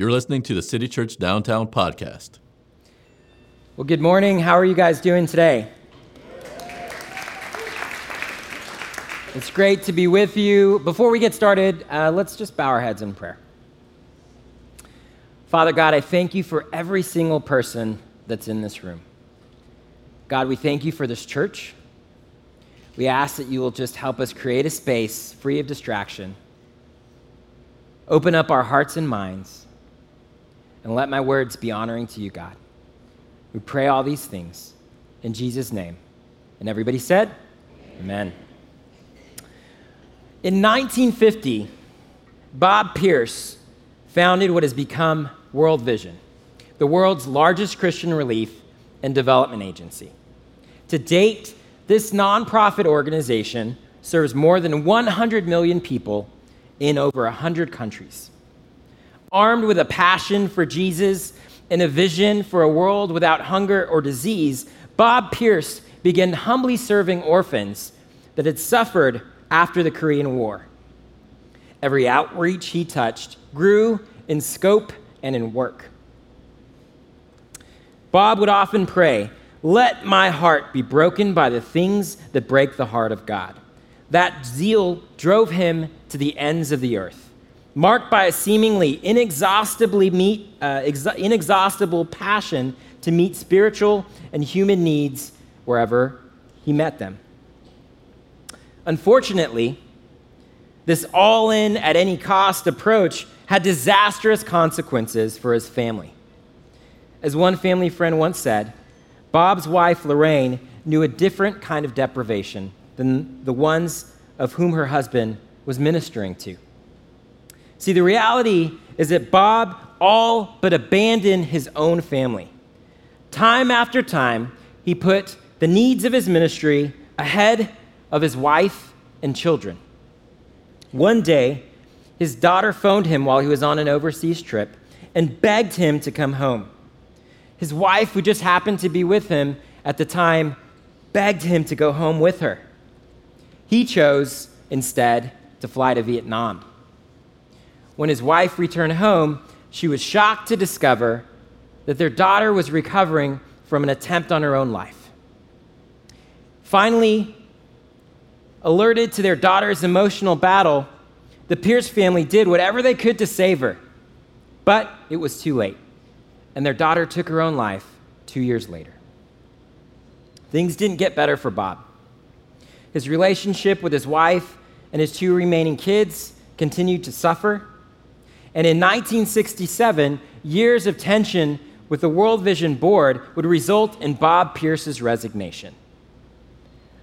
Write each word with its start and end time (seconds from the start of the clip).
You're 0.00 0.10
listening 0.10 0.40
to 0.44 0.54
the 0.54 0.62
City 0.62 0.88
Church 0.88 1.18
Downtown 1.18 1.66
podcast. 1.66 2.38
Well, 3.76 3.84
good 3.84 4.00
morning. 4.00 4.38
How 4.38 4.54
are 4.54 4.64
you 4.64 4.72
guys 4.72 4.98
doing 4.98 5.26
today? 5.26 5.68
It's 9.34 9.50
great 9.50 9.82
to 9.82 9.92
be 9.92 10.06
with 10.06 10.38
you. 10.38 10.78
Before 10.78 11.10
we 11.10 11.18
get 11.18 11.34
started, 11.34 11.84
uh, 11.90 12.10
let's 12.12 12.34
just 12.34 12.56
bow 12.56 12.68
our 12.68 12.80
heads 12.80 13.02
in 13.02 13.12
prayer. 13.12 13.36
Father 15.48 15.72
God, 15.72 15.92
I 15.92 16.00
thank 16.00 16.34
you 16.34 16.44
for 16.44 16.64
every 16.72 17.02
single 17.02 17.38
person 17.38 17.98
that's 18.26 18.48
in 18.48 18.62
this 18.62 18.82
room. 18.82 19.02
God, 20.28 20.48
we 20.48 20.56
thank 20.56 20.82
you 20.82 20.92
for 20.92 21.06
this 21.06 21.26
church. 21.26 21.74
We 22.96 23.06
ask 23.06 23.36
that 23.36 23.48
you 23.48 23.60
will 23.60 23.70
just 23.70 23.96
help 23.96 24.18
us 24.18 24.32
create 24.32 24.64
a 24.64 24.70
space 24.70 25.34
free 25.34 25.60
of 25.60 25.66
distraction. 25.66 26.36
Open 28.08 28.34
up 28.34 28.50
our 28.50 28.62
hearts 28.62 28.96
and 28.96 29.06
minds, 29.06 29.66
and 30.84 30.94
let 30.94 31.08
my 31.08 31.20
words 31.20 31.56
be 31.56 31.70
honoring 31.70 32.06
to 32.08 32.20
you, 32.20 32.30
God. 32.30 32.56
We 33.52 33.60
pray 33.60 33.88
all 33.88 34.02
these 34.02 34.24
things 34.24 34.72
in 35.22 35.32
Jesus' 35.32 35.72
name. 35.72 35.96
And 36.58 36.68
everybody 36.68 36.98
said, 36.98 37.34
Amen. 37.98 38.32
In 40.42 40.62
1950, 40.62 41.68
Bob 42.54 42.94
Pierce 42.94 43.58
founded 44.08 44.50
what 44.50 44.62
has 44.62 44.72
become 44.72 45.28
World 45.52 45.82
Vision, 45.82 46.18
the 46.78 46.86
world's 46.86 47.26
largest 47.26 47.78
Christian 47.78 48.14
relief 48.14 48.60
and 49.02 49.14
development 49.14 49.62
agency. 49.62 50.10
To 50.88 50.98
date, 50.98 51.54
this 51.86 52.12
nonprofit 52.12 52.86
organization 52.86 53.76
serves 54.02 54.34
more 54.34 54.60
than 54.60 54.84
100 54.84 55.46
million 55.46 55.80
people 55.80 56.28
in 56.78 56.96
over 56.96 57.24
100 57.24 57.70
countries. 57.70 58.30
Armed 59.32 59.64
with 59.64 59.78
a 59.78 59.84
passion 59.84 60.48
for 60.48 60.66
Jesus 60.66 61.32
and 61.70 61.80
a 61.80 61.88
vision 61.88 62.42
for 62.42 62.62
a 62.62 62.68
world 62.68 63.12
without 63.12 63.42
hunger 63.42 63.86
or 63.86 64.00
disease, 64.00 64.68
Bob 64.96 65.30
Pierce 65.30 65.80
began 66.02 66.32
humbly 66.32 66.76
serving 66.76 67.22
orphans 67.22 67.92
that 68.34 68.46
had 68.46 68.58
suffered 68.58 69.22
after 69.50 69.82
the 69.82 69.90
Korean 69.90 70.36
War. 70.36 70.66
Every 71.82 72.08
outreach 72.08 72.68
he 72.68 72.84
touched 72.84 73.36
grew 73.54 74.00
in 74.28 74.40
scope 74.40 74.92
and 75.22 75.34
in 75.34 75.52
work. 75.52 75.86
Bob 78.10 78.38
would 78.38 78.48
often 78.48 78.86
pray, 78.86 79.30
Let 79.62 80.04
my 80.04 80.30
heart 80.30 80.72
be 80.72 80.82
broken 80.82 81.34
by 81.34 81.50
the 81.50 81.60
things 81.60 82.16
that 82.32 82.48
break 82.48 82.76
the 82.76 82.86
heart 82.86 83.12
of 83.12 83.26
God. 83.26 83.56
That 84.10 84.44
zeal 84.44 85.02
drove 85.16 85.50
him 85.50 85.90
to 86.08 86.18
the 86.18 86.36
ends 86.36 86.72
of 86.72 86.80
the 86.80 86.96
earth, 86.96 87.29
marked 87.74 88.10
by 88.10 88.24
a 88.26 88.32
seemingly 88.32 89.04
inexhaustibly 89.04 90.10
meet, 90.10 90.48
uh, 90.60 90.80
exa- 90.80 91.16
inexhaustible 91.16 92.04
passion 92.04 92.76
to 93.02 93.10
meet 93.10 93.36
spiritual 93.36 94.04
and 94.32 94.44
human 94.44 94.84
needs 94.84 95.32
wherever 95.64 96.20
he 96.64 96.72
met 96.72 96.98
them. 96.98 97.18
Unfortunately, 98.86 99.78
this 100.86 101.06
all 101.14 101.50
in 101.50 101.76
at 101.76 101.96
any 101.96 102.16
cost 102.16 102.66
approach 102.66 103.26
had 103.46 103.62
disastrous 103.62 104.42
consequences 104.42 105.38
for 105.38 105.54
his 105.54 105.68
family. 105.68 106.12
As 107.22 107.36
one 107.36 107.56
family 107.56 107.88
friend 107.88 108.18
once 108.18 108.38
said, 108.38 108.72
Bob's 109.32 109.68
wife, 109.68 110.04
Lorraine, 110.04 110.58
knew 110.84 111.02
a 111.02 111.08
different 111.08 111.60
kind 111.60 111.84
of 111.84 111.94
deprivation 111.94 112.72
than 112.96 113.44
the 113.44 113.52
ones 113.52 114.12
of 114.38 114.54
whom 114.54 114.72
her 114.72 114.86
husband 114.86 115.36
was 115.66 115.78
ministering 115.78 116.34
to. 116.34 116.56
See, 117.80 117.94
the 117.94 118.02
reality 118.02 118.72
is 118.98 119.08
that 119.08 119.30
Bob 119.30 119.74
all 120.00 120.58
but 120.60 120.74
abandoned 120.74 121.46
his 121.46 121.68
own 121.74 122.02
family. 122.02 122.50
Time 123.30 123.70
after 123.70 124.02
time, 124.02 124.52
he 124.84 124.94
put 124.94 125.36
the 125.60 125.66
needs 125.66 126.04
of 126.04 126.12
his 126.12 126.28
ministry 126.28 126.92
ahead 127.18 127.70
of 128.12 128.20
his 128.20 128.36
wife 128.36 128.92
and 129.22 129.34
children. 129.34 129.78
One 130.92 131.22
day, 131.22 131.62
his 132.18 132.34
daughter 132.34 132.74
phoned 132.74 133.06
him 133.06 133.24
while 133.24 133.40
he 133.40 133.48
was 133.48 133.62
on 133.62 133.78
an 133.78 133.88
overseas 133.88 134.42
trip 134.42 134.76
and 135.14 135.40
begged 135.40 135.74
him 135.74 136.00
to 136.00 136.10
come 136.10 136.34
home. 136.34 136.68
His 137.56 137.72
wife, 137.72 138.12
who 138.12 138.20
just 138.20 138.42
happened 138.42 138.80
to 138.80 138.90
be 138.90 139.04
with 139.04 139.28
him 139.28 139.56
at 139.86 139.96
the 139.96 140.04
time, 140.04 140.56
begged 141.14 141.42
him 141.42 141.64
to 141.64 141.74
go 141.74 141.92
home 141.92 142.20
with 142.20 142.40
her. 142.40 142.58
He 143.66 143.86
chose, 143.86 144.48
instead, 144.68 145.32
to 145.60 145.68
fly 145.68 145.94
to 145.94 146.02
Vietnam. 146.02 146.64
When 148.00 148.08
his 148.08 148.22
wife 148.22 148.58
returned 148.58 148.94
home, 148.94 149.42
she 149.68 149.86
was 149.86 150.00
shocked 150.00 150.48
to 150.48 150.56
discover 150.56 151.22
that 151.84 151.98
their 151.98 152.08
daughter 152.08 152.50
was 152.50 152.70
recovering 152.70 153.40
from 153.66 153.82
an 153.82 153.90
attempt 153.90 154.32
on 154.32 154.42
her 154.42 154.54
own 154.54 154.72
life. 154.72 155.10
Finally, 156.62 157.36
alerted 158.62 159.12
to 159.12 159.20
their 159.20 159.36
daughter's 159.36 159.84
emotional 159.84 160.34
battle, 160.34 160.88
the 161.48 161.56
Pierce 161.56 161.90
family 161.90 162.24
did 162.24 162.48
whatever 162.48 162.80
they 162.80 162.94
could 162.94 163.18
to 163.18 163.26
save 163.26 163.60
her, 163.60 163.76
but 164.64 164.90
it 165.10 165.18
was 165.18 165.42
too 165.42 165.54
late, 165.54 165.76
and 166.54 166.64
their 166.64 166.72
daughter 166.72 167.04
took 167.04 167.28
her 167.28 167.42
own 167.42 167.54
life 167.54 167.84
two 168.24 168.40
years 168.40 168.66
later. 168.66 168.94
Things 170.50 170.74
didn't 170.74 170.96
get 170.96 171.14
better 171.14 171.36
for 171.36 171.50
Bob. 171.50 171.80
His 172.94 173.10
relationship 173.10 173.82
with 173.82 173.92
his 173.92 174.06
wife 174.06 174.56
and 174.90 175.02
his 175.02 175.12
two 175.12 175.34
remaining 175.34 175.76
kids 175.76 176.32
continued 176.56 177.04
to 177.04 177.12
suffer. 177.12 177.66
And 178.54 178.66
in 178.66 178.78
1967, 178.78 180.20
years 180.42 180.86
of 180.86 180.98
tension 180.98 181.58
with 181.88 182.00
the 182.00 182.08
World 182.08 182.42
Vision 182.42 182.74
Board 182.74 183.22
would 183.36 183.46
result 183.46 184.00
in 184.00 184.14
Bob 184.14 184.54
Pierce's 184.54 185.02
resignation. 185.02 185.74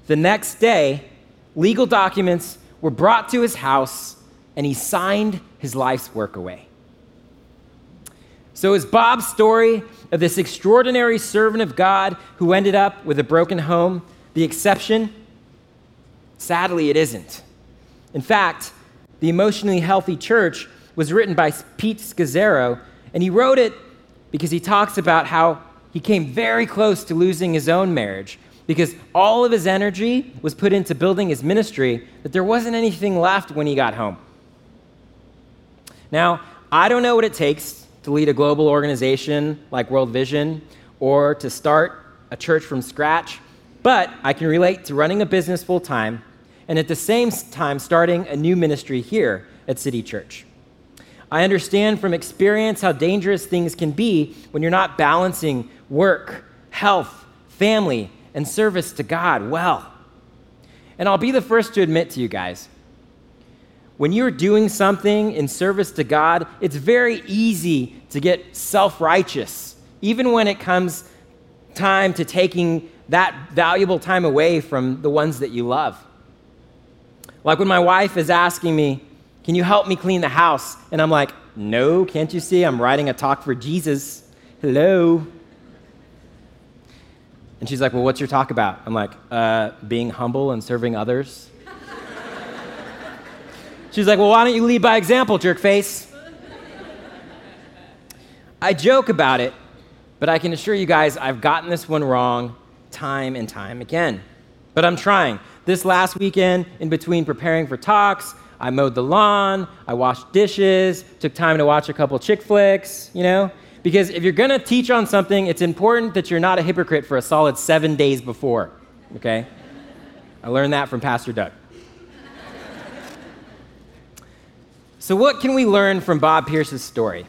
The 0.08 0.16
next 0.16 0.56
day, 0.56 1.04
legal 1.56 1.86
documents 1.86 2.58
were 2.82 2.90
brought 2.90 3.30
to 3.30 3.42
his 3.42 3.56
house 3.56 4.16
and 4.56 4.66
he 4.66 4.74
signed 4.74 5.40
his 5.60 5.76
life's 5.76 6.14
work 6.16 6.36
away. 6.36 6.68
So, 8.54 8.74
is 8.74 8.86
Bob's 8.86 9.28
story 9.28 9.84
of 10.12 10.20
this 10.20 10.40
extraordinary 10.40 11.20
servant 11.20 11.62
of 11.62 11.76
God 11.76 12.18
who 12.38 12.54
ended 12.54 12.74
up 12.74 13.06
with 13.06 13.20
a 13.20 13.24
broken 13.24 13.60
home 13.60 14.04
the 14.34 14.44
exception? 14.44 15.14
Sadly, 16.40 16.90
it 16.90 16.98
isn't. 16.98 17.44
In 18.14 18.22
fact, 18.22 18.72
The 19.20 19.30
Emotionally 19.30 19.80
Healthy 19.80 20.18
Church 20.18 20.68
was 20.98 21.14
written 21.14 21.36
by 21.36 21.52
Pete 21.78 22.00
Scazzero, 22.00 22.80
and 23.14 23.24
he 23.24 23.30
wrote 23.30 23.60
it 23.60 23.74
because 24.32 24.52
he 24.52 24.60
talks 24.60 24.98
about 24.98 25.28
how 25.28 25.62
he 25.94 26.02
came 26.02 26.26
very 26.26 26.66
close 26.66 27.06
to 27.06 27.16
losing 27.16 27.54
his 27.54 27.70
own 27.70 27.94
marriage 27.94 28.38
because 28.66 28.96
all 29.16 29.46
of 29.46 29.52
his 29.52 29.66
energy 29.66 30.34
was 30.42 30.54
put 30.54 30.74
into 30.74 30.94
building 30.94 31.30
his 31.30 31.44
ministry 31.44 32.06
that 32.24 32.34
there 32.34 32.44
wasn't 32.44 32.76
anything 32.76 33.20
left 33.20 33.52
when 33.52 33.68
he 33.68 33.76
got 33.76 33.94
home. 33.94 34.18
Now, 36.12 36.42
I 36.72 36.90
don't 36.90 37.04
know 37.04 37.16
what 37.16 37.24
it 37.24 37.34
takes 37.34 37.86
to 38.04 38.12
lead 38.12 38.28
a 38.28 38.34
global 38.34 38.68
organization 38.68 39.64
like 39.72 39.92
World 39.92 40.10
Vision 40.10 40.62
or 41.00 41.36
to 41.36 41.50
start 41.50 42.04
a 42.32 42.36
church 42.36 42.64
from 42.64 42.82
scratch, 42.82 43.40
but 43.84 44.12
I 44.24 44.34
can 44.34 44.48
relate 44.48 44.86
to 44.86 44.96
running 44.96 45.22
a 45.22 45.26
business 45.28 45.64
full 45.64 45.80
time 45.80 46.24
and 46.68 46.80
at 46.80 46.88
the 46.88 46.96
same 46.96 47.30
time 47.30 47.78
starting 47.78 48.28
a 48.28 48.36
new 48.36 48.56
ministry 48.56 49.00
here 49.00 49.48
at 49.68 49.78
City 49.78 50.02
Church. 50.02 50.47
I 51.32 51.44
understand 51.44 52.00
from 52.00 52.14
experience 52.14 52.82
how 52.82 52.92
dangerous 52.92 53.46
things 53.46 53.76
can 53.76 53.92
be 53.92 54.36
when 54.52 54.62
you're 54.62 54.72
not 54.72 54.98
balancing 54.98 55.70
work, 55.90 56.46
health, 56.70 57.26
family, 57.50 58.10
and 58.34 58.48
service 58.48 58.94
to 58.94 59.04
God 59.04 59.50
well. 59.50 59.92
And 60.98 61.08
I'll 61.08 61.18
be 61.18 61.32
the 61.32 61.42
first 61.42 61.74
to 61.74 61.82
admit 61.82 62.12
to 62.12 62.20
you 62.20 62.28
guys 62.28 62.70
when 63.98 64.12
you're 64.12 64.32
doing 64.32 64.70
something 64.70 65.34
in 65.34 65.48
service 65.48 65.92
to 65.94 66.04
God, 66.04 66.48
it's 66.62 66.76
very 66.76 67.24
easy 67.26 67.96
to 68.12 68.20
get 68.20 68.56
self 68.56 69.02
righteous, 69.02 69.76
even 70.02 70.32
when 70.32 70.48
it 70.48 70.60
comes 70.60 71.04
time 71.74 72.14
to 72.14 72.26
taking 72.26 72.90
that 73.10 73.50
valuable 73.52 74.00
time 74.00 74.26
away 74.26 74.62
from 74.62 75.02
the 75.02 75.10
ones 75.10 75.40
that 75.40 75.50
you 75.50 75.68
love. 75.68 75.98
Like 77.44 77.60
when 77.60 77.68
my 77.68 77.80
wife 77.80 78.18
is 78.18 78.30
asking 78.30 78.76
me, 78.76 79.02
Can 79.48 79.56
you 79.56 79.64
help 79.64 79.88
me 79.88 79.96
clean 79.96 80.20
the 80.20 80.28
house? 80.28 80.76
And 80.92 81.02
I'm 81.02 81.10
like, 81.10 81.32
No, 81.56 82.04
can't 82.04 82.34
you 82.34 82.42
see? 82.42 82.64
I'm 82.64 82.82
writing 82.82 83.08
a 83.08 83.14
talk 83.14 83.44
for 83.44 83.56
Jesus. 83.56 84.30
Hello. 84.60 85.26
And 87.62 87.70
she's 87.70 87.80
like, 87.80 87.94
Well, 87.94 88.04
what's 88.04 88.20
your 88.20 88.28
talk 88.28 88.52
about? 88.52 88.82
I'm 88.86 88.94
like, 88.94 89.12
uh, 89.32 89.72
Being 89.88 90.10
humble 90.10 90.52
and 90.52 90.62
serving 90.62 90.98
others. 90.98 91.50
She's 93.92 94.06
like, 94.06 94.20
Well, 94.20 94.28
why 94.28 94.44
don't 94.44 94.54
you 94.54 94.66
lead 94.66 94.82
by 94.82 94.98
example, 94.98 95.38
jerk 95.38 95.60
face? 95.60 96.12
I 98.62 98.74
joke 98.74 99.08
about 99.08 99.40
it, 99.40 99.54
but 100.20 100.28
I 100.28 100.40
can 100.40 100.52
assure 100.52 100.76
you 100.76 100.86
guys 100.86 101.16
I've 101.16 101.40
gotten 101.40 101.70
this 101.70 101.88
one 101.88 102.04
wrong 102.04 102.58
time 102.92 103.38
and 103.38 103.48
time 103.48 103.80
again. 103.80 104.22
But 104.74 104.84
I'm 104.84 104.98
trying. 104.98 105.40
This 105.64 105.86
last 105.86 106.18
weekend, 106.18 106.66
in 106.82 106.90
between 106.90 107.24
preparing 107.24 107.66
for 107.66 107.78
talks, 107.78 108.36
I 108.60 108.70
mowed 108.70 108.96
the 108.96 109.04
lawn, 109.04 109.68
I 109.88 109.94
washed 109.94 110.32
dishes, 110.34 111.04
took 111.20 111.34
time 111.34 111.58
to 111.60 111.66
watch 111.66 111.90
a 111.90 111.94
couple 111.94 112.18
chick 112.20 112.42
flicks, 112.42 113.12
you 113.14 113.24
know? 113.24 113.52
Because 113.84 114.10
if 114.10 114.24
you're 114.24 114.34
to 114.34 114.60
teach 114.60 114.90
on 114.90 115.06
something, 115.06 115.48
it's 115.48 115.62
important 115.62 116.14
that 116.16 116.32
you're 116.32 116.40
not 116.40 116.60
a 116.60 116.62
hypocrite 116.62 117.06
for 117.06 117.18
a 117.18 117.22
solid 117.22 117.58
seven 117.58 117.96
days 117.96 118.22
before, 118.22 118.72
okay? 119.16 119.46
I 120.44 120.50
learned 120.50 120.74
that 120.74 120.90
from 120.90 121.00
Pastor 121.00 121.32
Doug. 121.32 121.52
so, 125.00 125.16
what 125.16 125.40
can 125.40 125.54
we 125.54 125.66
learn 125.66 126.02
from 126.02 126.20
Bob 126.20 126.48
Pierce's 126.48 126.84
story? 126.84 127.26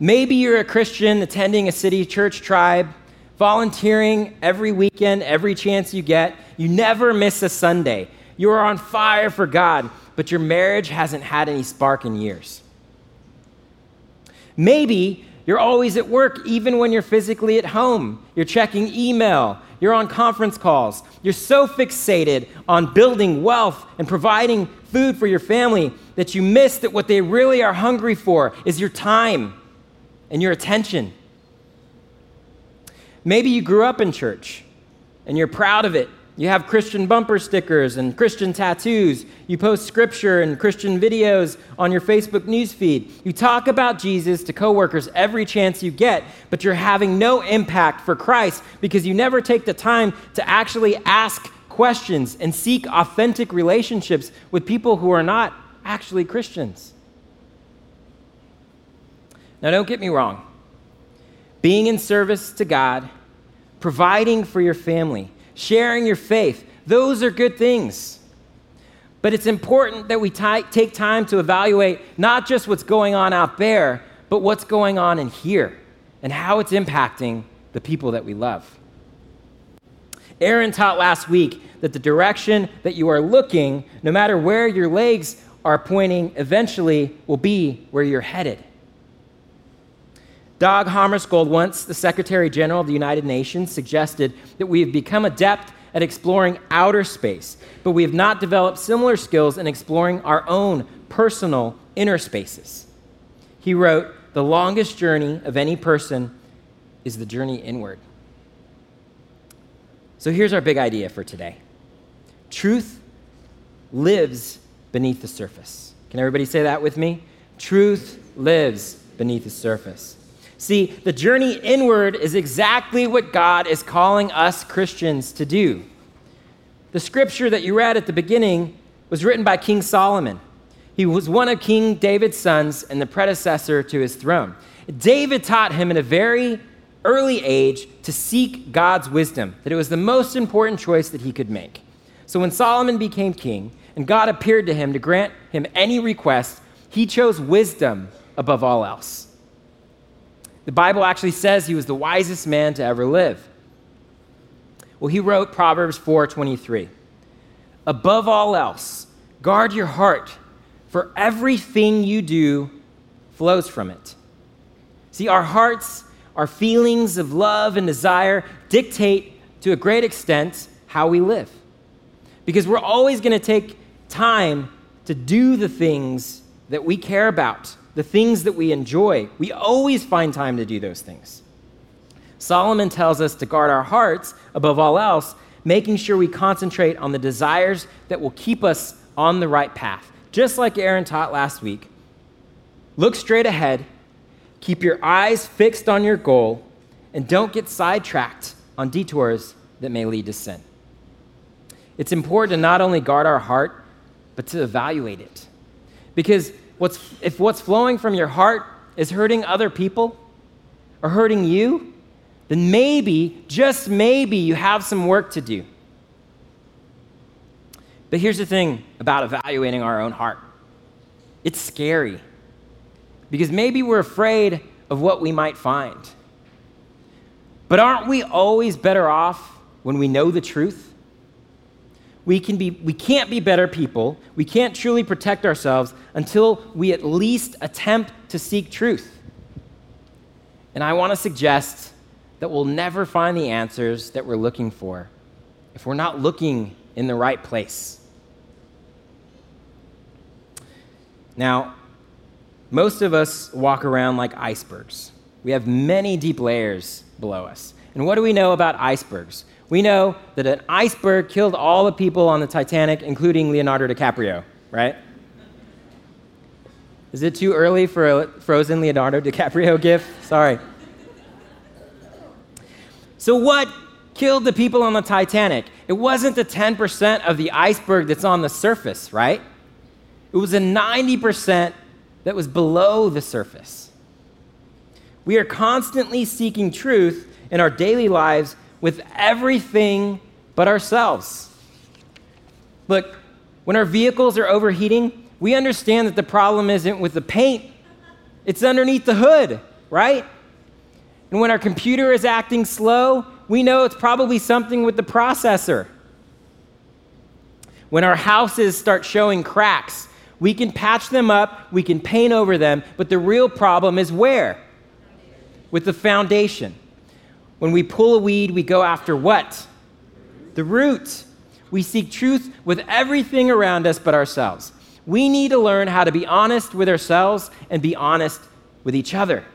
Maybe 0.00 0.34
you're 0.36 0.58
a 0.58 0.64
Christian 0.64 1.22
attending 1.22 1.68
a 1.68 1.72
city 1.72 2.04
church 2.04 2.40
tribe, 2.40 2.88
volunteering 3.38 4.36
every 4.42 4.72
weekend, 4.72 5.22
every 5.22 5.54
chance 5.54 5.94
you 5.94 6.02
get. 6.02 6.34
You 6.56 6.68
never 6.68 7.12
miss 7.14 7.42
a 7.42 7.48
Sunday. 7.48 8.08
You 8.36 8.50
are 8.50 8.60
on 8.60 8.78
fire 8.78 9.30
for 9.30 9.46
God, 9.46 9.90
but 10.16 10.30
your 10.30 10.40
marriage 10.40 10.88
hasn't 10.88 11.22
had 11.22 11.48
any 11.48 11.62
spark 11.62 12.04
in 12.04 12.16
years. 12.16 12.62
Maybe 14.56 15.24
you're 15.46 15.58
always 15.58 15.96
at 15.96 16.08
work, 16.08 16.40
even 16.46 16.78
when 16.78 16.92
you're 16.92 17.02
physically 17.02 17.58
at 17.58 17.66
home. 17.66 18.24
You're 18.34 18.44
checking 18.44 18.88
email, 18.88 19.58
you're 19.80 19.92
on 19.92 20.08
conference 20.08 20.56
calls. 20.56 21.02
You're 21.22 21.32
so 21.32 21.66
fixated 21.66 22.48
on 22.66 22.94
building 22.94 23.42
wealth 23.42 23.84
and 23.98 24.08
providing 24.08 24.66
food 24.84 25.16
for 25.16 25.26
your 25.26 25.38
family 25.38 25.92
that 26.16 26.34
you 26.34 26.42
miss 26.42 26.78
that 26.78 26.92
what 26.92 27.08
they 27.08 27.20
really 27.20 27.62
are 27.62 27.72
hungry 27.72 28.14
for 28.14 28.54
is 28.64 28.80
your 28.80 28.88
time 28.88 29.60
and 30.30 30.40
your 30.40 30.52
attention. 30.52 31.12
Maybe 33.24 33.50
you 33.50 33.62
grew 33.62 33.84
up 33.84 34.00
in 34.00 34.12
church 34.12 34.64
and 35.26 35.36
you're 35.36 35.48
proud 35.48 35.84
of 35.84 35.94
it 35.94 36.08
you 36.36 36.48
have 36.48 36.66
Christian 36.66 37.06
bumper 37.06 37.38
stickers 37.38 37.96
and 37.96 38.16
Christian 38.16 38.52
tattoos. 38.52 39.24
You 39.46 39.56
post 39.56 39.86
scripture 39.86 40.42
and 40.42 40.58
Christian 40.58 40.98
videos 40.98 41.56
on 41.78 41.92
your 41.92 42.00
Facebook 42.00 42.40
newsfeed. 42.40 43.10
You 43.24 43.32
talk 43.32 43.68
about 43.68 44.00
Jesus 44.00 44.42
to 44.44 44.52
coworkers 44.52 45.06
every 45.14 45.44
chance 45.44 45.80
you 45.80 45.92
get, 45.92 46.24
but 46.50 46.64
you're 46.64 46.74
having 46.74 47.20
no 47.20 47.40
impact 47.42 48.00
for 48.00 48.16
Christ 48.16 48.64
because 48.80 49.06
you 49.06 49.14
never 49.14 49.40
take 49.40 49.64
the 49.64 49.74
time 49.74 50.12
to 50.34 50.48
actually 50.48 50.96
ask 51.04 51.52
questions 51.68 52.36
and 52.40 52.52
seek 52.52 52.84
authentic 52.88 53.52
relationships 53.52 54.32
with 54.50 54.66
people 54.66 54.96
who 54.96 55.10
are 55.10 55.22
not 55.22 55.52
actually 55.84 56.24
Christians. 56.24 56.94
Now, 59.62 59.70
don't 59.70 59.86
get 59.86 60.00
me 60.00 60.08
wrong. 60.08 60.44
Being 61.62 61.86
in 61.86 61.98
service 61.98 62.52
to 62.54 62.64
God, 62.64 63.08
providing 63.78 64.44
for 64.44 64.60
your 64.60 64.74
family, 64.74 65.30
sharing 65.54 66.06
your 66.06 66.16
faith. 66.16 66.68
Those 66.86 67.22
are 67.22 67.30
good 67.30 67.56
things. 67.56 68.18
But 69.22 69.32
it's 69.32 69.46
important 69.46 70.08
that 70.08 70.20
we 70.20 70.28
t- 70.28 70.64
take 70.70 70.92
time 70.92 71.24
to 71.26 71.38
evaluate 71.38 72.00
not 72.18 72.46
just 72.46 72.68
what's 72.68 72.82
going 72.82 73.14
on 73.14 73.32
out 73.32 73.56
there, 73.56 74.02
but 74.28 74.40
what's 74.40 74.64
going 74.64 74.98
on 74.98 75.18
in 75.18 75.28
here 75.28 75.78
and 76.22 76.32
how 76.32 76.58
it's 76.58 76.72
impacting 76.72 77.44
the 77.72 77.80
people 77.80 78.12
that 78.12 78.24
we 78.24 78.34
love. 78.34 78.78
Aaron 80.40 80.72
taught 80.72 80.98
last 80.98 81.28
week 81.28 81.62
that 81.80 81.92
the 81.92 81.98
direction 81.98 82.68
that 82.82 82.96
you 82.96 83.08
are 83.08 83.20
looking, 83.20 83.84
no 84.02 84.12
matter 84.12 84.36
where 84.36 84.66
your 84.66 84.88
legs 84.88 85.42
are 85.64 85.78
pointing, 85.78 86.32
eventually 86.36 87.16
will 87.26 87.36
be 87.36 87.86
where 87.90 88.04
you're 88.04 88.20
headed. 88.20 88.62
Dag 90.58 90.86
Hammarskjöld, 90.86 91.48
once 91.48 91.84
the 91.84 91.94
Secretary 91.94 92.48
General 92.48 92.80
of 92.80 92.86
the 92.86 92.92
United 92.92 93.24
Nations, 93.24 93.72
suggested 93.72 94.32
that 94.58 94.66
we 94.66 94.80
have 94.80 94.92
become 94.92 95.24
adept 95.24 95.72
at 95.92 96.02
exploring 96.02 96.58
outer 96.70 97.04
space, 97.04 97.56
but 97.82 97.92
we 97.92 98.02
have 98.02 98.14
not 98.14 98.40
developed 98.40 98.78
similar 98.78 99.16
skills 99.16 99.58
in 99.58 99.66
exploring 99.66 100.20
our 100.22 100.48
own 100.48 100.86
personal 101.08 101.76
inner 101.96 102.18
spaces. 102.18 102.86
He 103.60 103.74
wrote, 103.74 104.12
The 104.32 104.44
longest 104.44 104.98
journey 104.98 105.40
of 105.44 105.56
any 105.56 105.76
person 105.76 106.36
is 107.04 107.18
the 107.18 107.26
journey 107.26 107.56
inward. 107.56 107.98
So 110.18 110.30
here's 110.32 110.52
our 110.52 110.60
big 110.60 110.78
idea 110.78 111.08
for 111.08 111.22
today 111.24 111.56
truth 112.50 113.00
lives 113.92 114.58
beneath 114.92 115.20
the 115.20 115.28
surface. 115.28 115.94
Can 116.10 116.20
everybody 116.20 116.44
say 116.44 116.62
that 116.62 116.82
with 116.82 116.96
me? 116.96 117.22
Truth 117.58 118.32
lives 118.36 118.94
beneath 119.16 119.44
the 119.44 119.50
surface. 119.50 120.16
See, 120.64 120.86
the 120.86 121.12
journey 121.12 121.56
inward 121.56 122.16
is 122.16 122.34
exactly 122.34 123.06
what 123.06 123.34
God 123.34 123.66
is 123.66 123.82
calling 123.82 124.32
us 124.32 124.64
Christians 124.64 125.30
to 125.32 125.44
do. 125.44 125.84
The 126.92 127.00
scripture 127.00 127.50
that 127.50 127.62
you 127.62 127.76
read 127.76 127.98
at 127.98 128.06
the 128.06 128.14
beginning 128.14 128.74
was 129.10 129.26
written 129.26 129.44
by 129.44 129.58
King 129.58 129.82
Solomon. 129.82 130.40
He 130.96 131.04
was 131.04 131.28
one 131.28 131.50
of 131.50 131.60
King 131.60 131.96
David's 131.96 132.38
sons 132.38 132.82
and 132.82 132.98
the 132.98 133.04
predecessor 133.04 133.82
to 133.82 134.00
his 134.00 134.16
throne. 134.16 134.54
David 134.96 135.44
taught 135.44 135.74
him 135.74 135.90
in 135.90 135.98
a 135.98 136.02
very 136.02 136.58
early 137.04 137.44
age 137.44 137.86
to 138.04 138.10
seek 138.10 138.72
God's 138.72 139.10
wisdom, 139.10 139.56
that 139.64 139.72
it 139.74 139.76
was 139.76 139.90
the 139.90 139.98
most 139.98 140.34
important 140.34 140.80
choice 140.80 141.10
that 141.10 141.20
he 141.20 141.32
could 141.34 141.50
make. 141.50 141.82
So 142.24 142.40
when 142.40 142.50
Solomon 142.50 142.96
became 142.96 143.34
king 143.34 143.70
and 143.96 144.06
God 144.06 144.30
appeared 144.30 144.64
to 144.68 144.74
him 144.74 144.94
to 144.94 144.98
grant 144.98 145.34
him 145.52 145.66
any 145.74 146.00
request, 146.00 146.62
he 146.88 147.04
chose 147.04 147.38
wisdom 147.38 148.08
above 148.38 148.64
all 148.64 148.86
else. 148.86 149.28
The 150.64 150.72
Bible 150.72 151.04
actually 151.04 151.32
says 151.32 151.66
he 151.66 151.74
was 151.74 151.86
the 151.86 151.94
wisest 151.94 152.46
man 152.46 152.74
to 152.74 152.82
ever 152.82 153.04
live. 153.04 153.46
Well, 154.98 155.08
he 155.08 155.20
wrote 155.20 155.52
Proverbs 155.52 155.98
4:23. 155.98 156.88
Above 157.86 158.28
all 158.28 158.56
else, 158.56 159.06
guard 159.42 159.74
your 159.74 159.86
heart, 159.86 160.32
for 160.88 161.10
everything 161.16 162.04
you 162.04 162.22
do 162.22 162.70
flows 163.32 163.68
from 163.68 163.90
it. 163.90 164.14
See, 165.10 165.28
our 165.28 165.42
hearts, 165.42 166.04
our 166.34 166.46
feelings 166.46 167.18
of 167.18 167.32
love 167.32 167.76
and 167.76 167.86
desire 167.86 168.44
dictate 168.68 169.32
to 169.60 169.72
a 169.72 169.76
great 169.76 170.04
extent 170.04 170.68
how 170.86 171.08
we 171.08 171.20
live. 171.20 171.50
Because 172.44 172.66
we're 172.66 172.78
always 172.78 173.20
going 173.20 173.38
to 173.38 173.44
take 173.44 173.76
time 174.08 174.70
to 175.04 175.14
do 175.14 175.56
the 175.56 175.68
things 175.68 176.42
that 176.70 176.84
we 176.84 176.96
care 176.96 177.28
about 177.28 177.76
the 177.94 178.02
things 178.02 178.44
that 178.44 178.54
we 178.54 178.72
enjoy. 178.72 179.28
We 179.38 179.52
always 179.52 180.04
find 180.04 180.34
time 180.34 180.56
to 180.56 180.64
do 180.64 180.80
those 180.80 181.00
things. 181.00 181.42
Solomon 182.38 182.88
tells 182.88 183.20
us 183.20 183.34
to 183.36 183.46
guard 183.46 183.70
our 183.70 183.82
hearts 183.82 184.34
above 184.54 184.78
all 184.78 184.98
else, 184.98 185.34
making 185.64 185.96
sure 185.96 186.16
we 186.16 186.28
concentrate 186.28 186.96
on 186.96 187.12
the 187.12 187.18
desires 187.18 187.86
that 188.08 188.20
will 188.20 188.32
keep 188.32 188.62
us 188.62 188.94
on 189.16 189.40
the 189.40 189.48
right 189.48 189.74
path. 189.74 190.10
Just 190.32 190.58
like 190.58 190.76
Aaron 190.76 191.04
taught 191.04 191.32
last 191.32 191.62
week, 191.62 191.88
look 192.96 193.14
straight 193.14 193.46
ahead, 193.46 193.84
keep 194.60 194.82
your 194.82 195.02
eyes 195.02 195.46
fixed 195.46 195.88
on 195.88 196.04
your 196.04 196.16
goal, 196.16 196.64
and 197.14 197.28
don't 197.28 197.52
get 197.52 197.68
sidetracked 197.68 198.54
on 198.76 198.90
detours 198.90 199.54
that 199.80 199.90
may 199.90 200.04
lead 200.04 200.26
to 200.26 200.32
sin. 200.32 200.60
It's 201.96 202.10
important 202.10 202.50
to 202.50 202.56
not 202.56 202.80
only 202.80 203.00
guard 203.00 203.26
our 203.26 203.38
heart, 203.38 203.84
but 204.34 204.48
to 204.48 204.62
evaluate 204.62 205.20
it. 205.20 205.46
Because 206.14 206.52
what's, 206.78 206.98
if 207.20 207.38
what's 207.40 207.60
flowing 207.60 207.98
from 207.98 208.14
your 208.14 208.28
heart 208.28 208.64
is 208.96 209.10
hurting 209.10 209.44
other 209.44 209.70
people 209.70 210.18
or 211.02 211.10
hurting 211.10 211.44
you, 211.44 211.92
then 212.48 212.70
maybe, 212.70 213.44
just 213.48 213.88
maybe, 213.88 214.36
you 214.36 214.54
have 214.54 214.84
some 214.84 215.06
work 215.06 215.32
to 215.32 215.40
do. 215.40 215.64
But 218.10 218.20
here's 218.20 218.38
the 218.38 218.46
thing 218.46 218.84
about 219.00 219.24
evaluating 219.24 219.82
our 219.82 220.00
own 220.00 220.12
heart 220.12 220.38
it's 221.42 221.60
scary 221.60 222.20
because 223.30 223.50
maybe 223.50 223.82
we're 223.82 223.98
afraid 223.98 224.60
of 224.88 225.00
what 225.00 225.20
we 225.20 225.32
might 225.32 225.56
find. 225.56 225.98
But 227.68 227.80
aren't 227.80 228.06
we 228.06 228.22
always 228.22 228.76
better 228.76 229.08
off 229.08 229.40
when 229.82 229.98
we 229.98 230.08
know 230.08 230.30
the 230.30 230.40
truth? 230.40 230.93
We, 232.24 232.40
can 232.40 232.56
be, 232.56 232.70
we 232.70 232.92
can't 232.92 233.28
be 233.28 233.40
better 233.40 233.68
people. 233.68 234.18
We 234.34 234.44
can't 234.44 234.74
truly 234.74 235.04
protect 235.04 235.44
ourselves 235.44 235.92
until 236.14 236.64
we 236.74 236.92
at 236.92 237.04
least 237.04 237.56
attempt 237.60 238.12
to 238.30 238.38
seek 238.38 238.70
truth. 238.70 239.10
And 240.74 240.82
I 240.82 240.94
want 240.94 241.12
to 241.12 241.16
suggest 241.16 241.92
that 242.40 242.50
we'll 242.50 242.64
never 242.64 243.06
find 243.06 243.36
the 243.36 243.50
answers 243.50 244.10
that 244.10 244.26
we're 244.26 244.36
looking 244.36 244.70
for 244.70 245.08
if 245.74 245.86
we're 245.86 245.94
not 245.94 246.20
looking 246.20 246.74
in 246.96 247.06
the 247.06 247.14
right 247.14 247.42
place. 247.42 248.00
Now, 251.36 251.74
most 252.70 253.02
of 253.02 253.12
us 253.12 253.52
walk 253.52 253.84
around 253.84 254.16
like 254.16 254.36
icebergs. 254.36 255.12
We 255.42 255.52
have 255.52 255.66
many 255.66 256.16
deep 256.16 256.40
layers 256.40 257.04
below 257.20 257.44
us. 257.44 257.74
And 257.94 258.06
what 258.06 258.14
do 258.16 258.22
we 258.22 258.32
know 258.32 258.52
about 258.52 258.76
icebergs? 258.76 259.44
We 259.68 259.82
know 259.82 260.16
that 260.34 260.46
an 260.46 260.60
iceberg 260.68 261.28
killed 261.28 261.54
all 261.54 261.84
the 261.84 261.92
people 261.92 262.28
on 262.28 262.40
the 262.40 262.46
Titanic, 262.46 263.02
including 263.02 263.50
Leonardo 263.50 263.86
DiCaprio, 263.86 264.44
right? 264.70 264.96
Is 267.12 267.22
it 267.22 267.34
too 267.34 267.52
early 267.52 267.86
for 267.86 268.06
a 268.06 268.26
frozen 268.40 268.80
Leonardo 268.80 269.20
DiCaprio 269.20 269.80
gift? 269.80 270.24
Sorry. 270.24 270.58
So, 273.18 273.36
what 273.36 273.68
killed 274.14 274.44
the 274.44 274.52
people 274.52 274.82
on 274.82 274.92
the 274.92 275.00
Titanic? 275.00 275.66
It 275.88 275.94
wasn't 275.94 276.36
the 276.36 276.44
10% 276.44 277.24
of 277.24 277.36
the 277.36 277.50
iceberg 277.52 278.06
that's 278.06 278.24
on 278.24 278.42
the 278.42 278.48
surface, 278.48 279.12
right? 279.12 279.40
it 280.34 280.38
was 280.38 280.52
a 280.52 280.58
90% 280.58 281.72
that 282.24 282.34
was 282.34 282.48
below 282.48 283.08
the 283.08 283.22
surface. 283.22 283.92
We 285.24 285.38
are 285.38 285.44
constantly 285.44 286.24
seeking 286.24 286.72
truth 286.72 287.28
in 287.52 287.60
our 287.60 287.70
daily 287.70 288.08
lives 288.08 288.56
with 288.84 289.00
everything 289.16 290.20
but 290.54 290.68
ourselves. 290.68 291.48
Look, 292.86 293.16
when 293.64 293.76
our 293.76 293.86
vehicles 293.86 294.36
are 294.36 294.46
overheating, 294.46 295.26
we 295.40 295.54
understand 295.54 296.06
that 296.06 296.16
the 296.16 296.22
problem 296.22 296.68
isn't 296.68 297.00
with 297.00 297.14
the 297.14 297.22
paint, 297.22 297.64
it's 298.44 298.62
underneath 298.62 299.06
the 299.06 299.14
hood, 299.14 299.58
right? 299.88 300.26
And 301.30 301.40
when 301.40 301.50
our 301.50 301.58
computer 301.58 302.12
is 302.12 302.26
acting 302.26 302.66
slow, 302.66 303.24
we 303.48 303.62
know 303.62 303.84
it's 303.84 303.94
probably 303.94 304.38
something 304.38 304.82
with 304.82 304.96
the 304.96 305.02
processor. 305.02 305.86
When 307.88 308.04
our 308.04 308.16
houses 308.16 308.76
start 308.76 309.06
showing 309.06 309.42
cracks, 309.42 310.08
we 310.40 310.52
can 310.52 310.70
patch 310.70 311.08
them 311.08 311.30
up, 311.30 311.72
we 311.72 311.82
can 311.82 312.00
paint 312.00 312.34
over 312.34 312.58
them, 312.58 312.82
but 312.98 313.08
the 313.08 313.18
real 313.18 313.48
problem 313.48 313.98
is 313.98 314.12
where? 314.12 314.62
With 315.70 315.86
the 315.86 315.94
foundation. 315.94 316.74
When 317.64 317.72
we 317.72 317.82
pull 317.82 318.14
a 318.14 318.18
weed, 318.18 318.50
we 318.50 318.62
go 318.62 318.82
after 318.82 319.16
what? 319.16 319.66
The 320.52 320.62
root. 320.62 321.24
We 321.70 321.80
seek 321.80 322.10
truth 322.10 322.54
with 322.66 322.80
everything 322.88 323.50
around 323.50 323.86
us 323.86 323.98
but 323.98 324.12
ourselves. 324.12 324.70
We 325.06 325.30
need 325.30 325.48
to 325.52 325.56
learn 325.56 325.88
how 325.88 326.04
to 326.04 326.12
be 326.12 326.26
honest 326.26 326.74
with 326.74 326.90
ourselves 326.90 327.50
and 327.70 327.80
be 327.80 327.96
honest 327.96 328.42
with 328.84 328.94
each 328.94 329.14
other. 329.14 329.46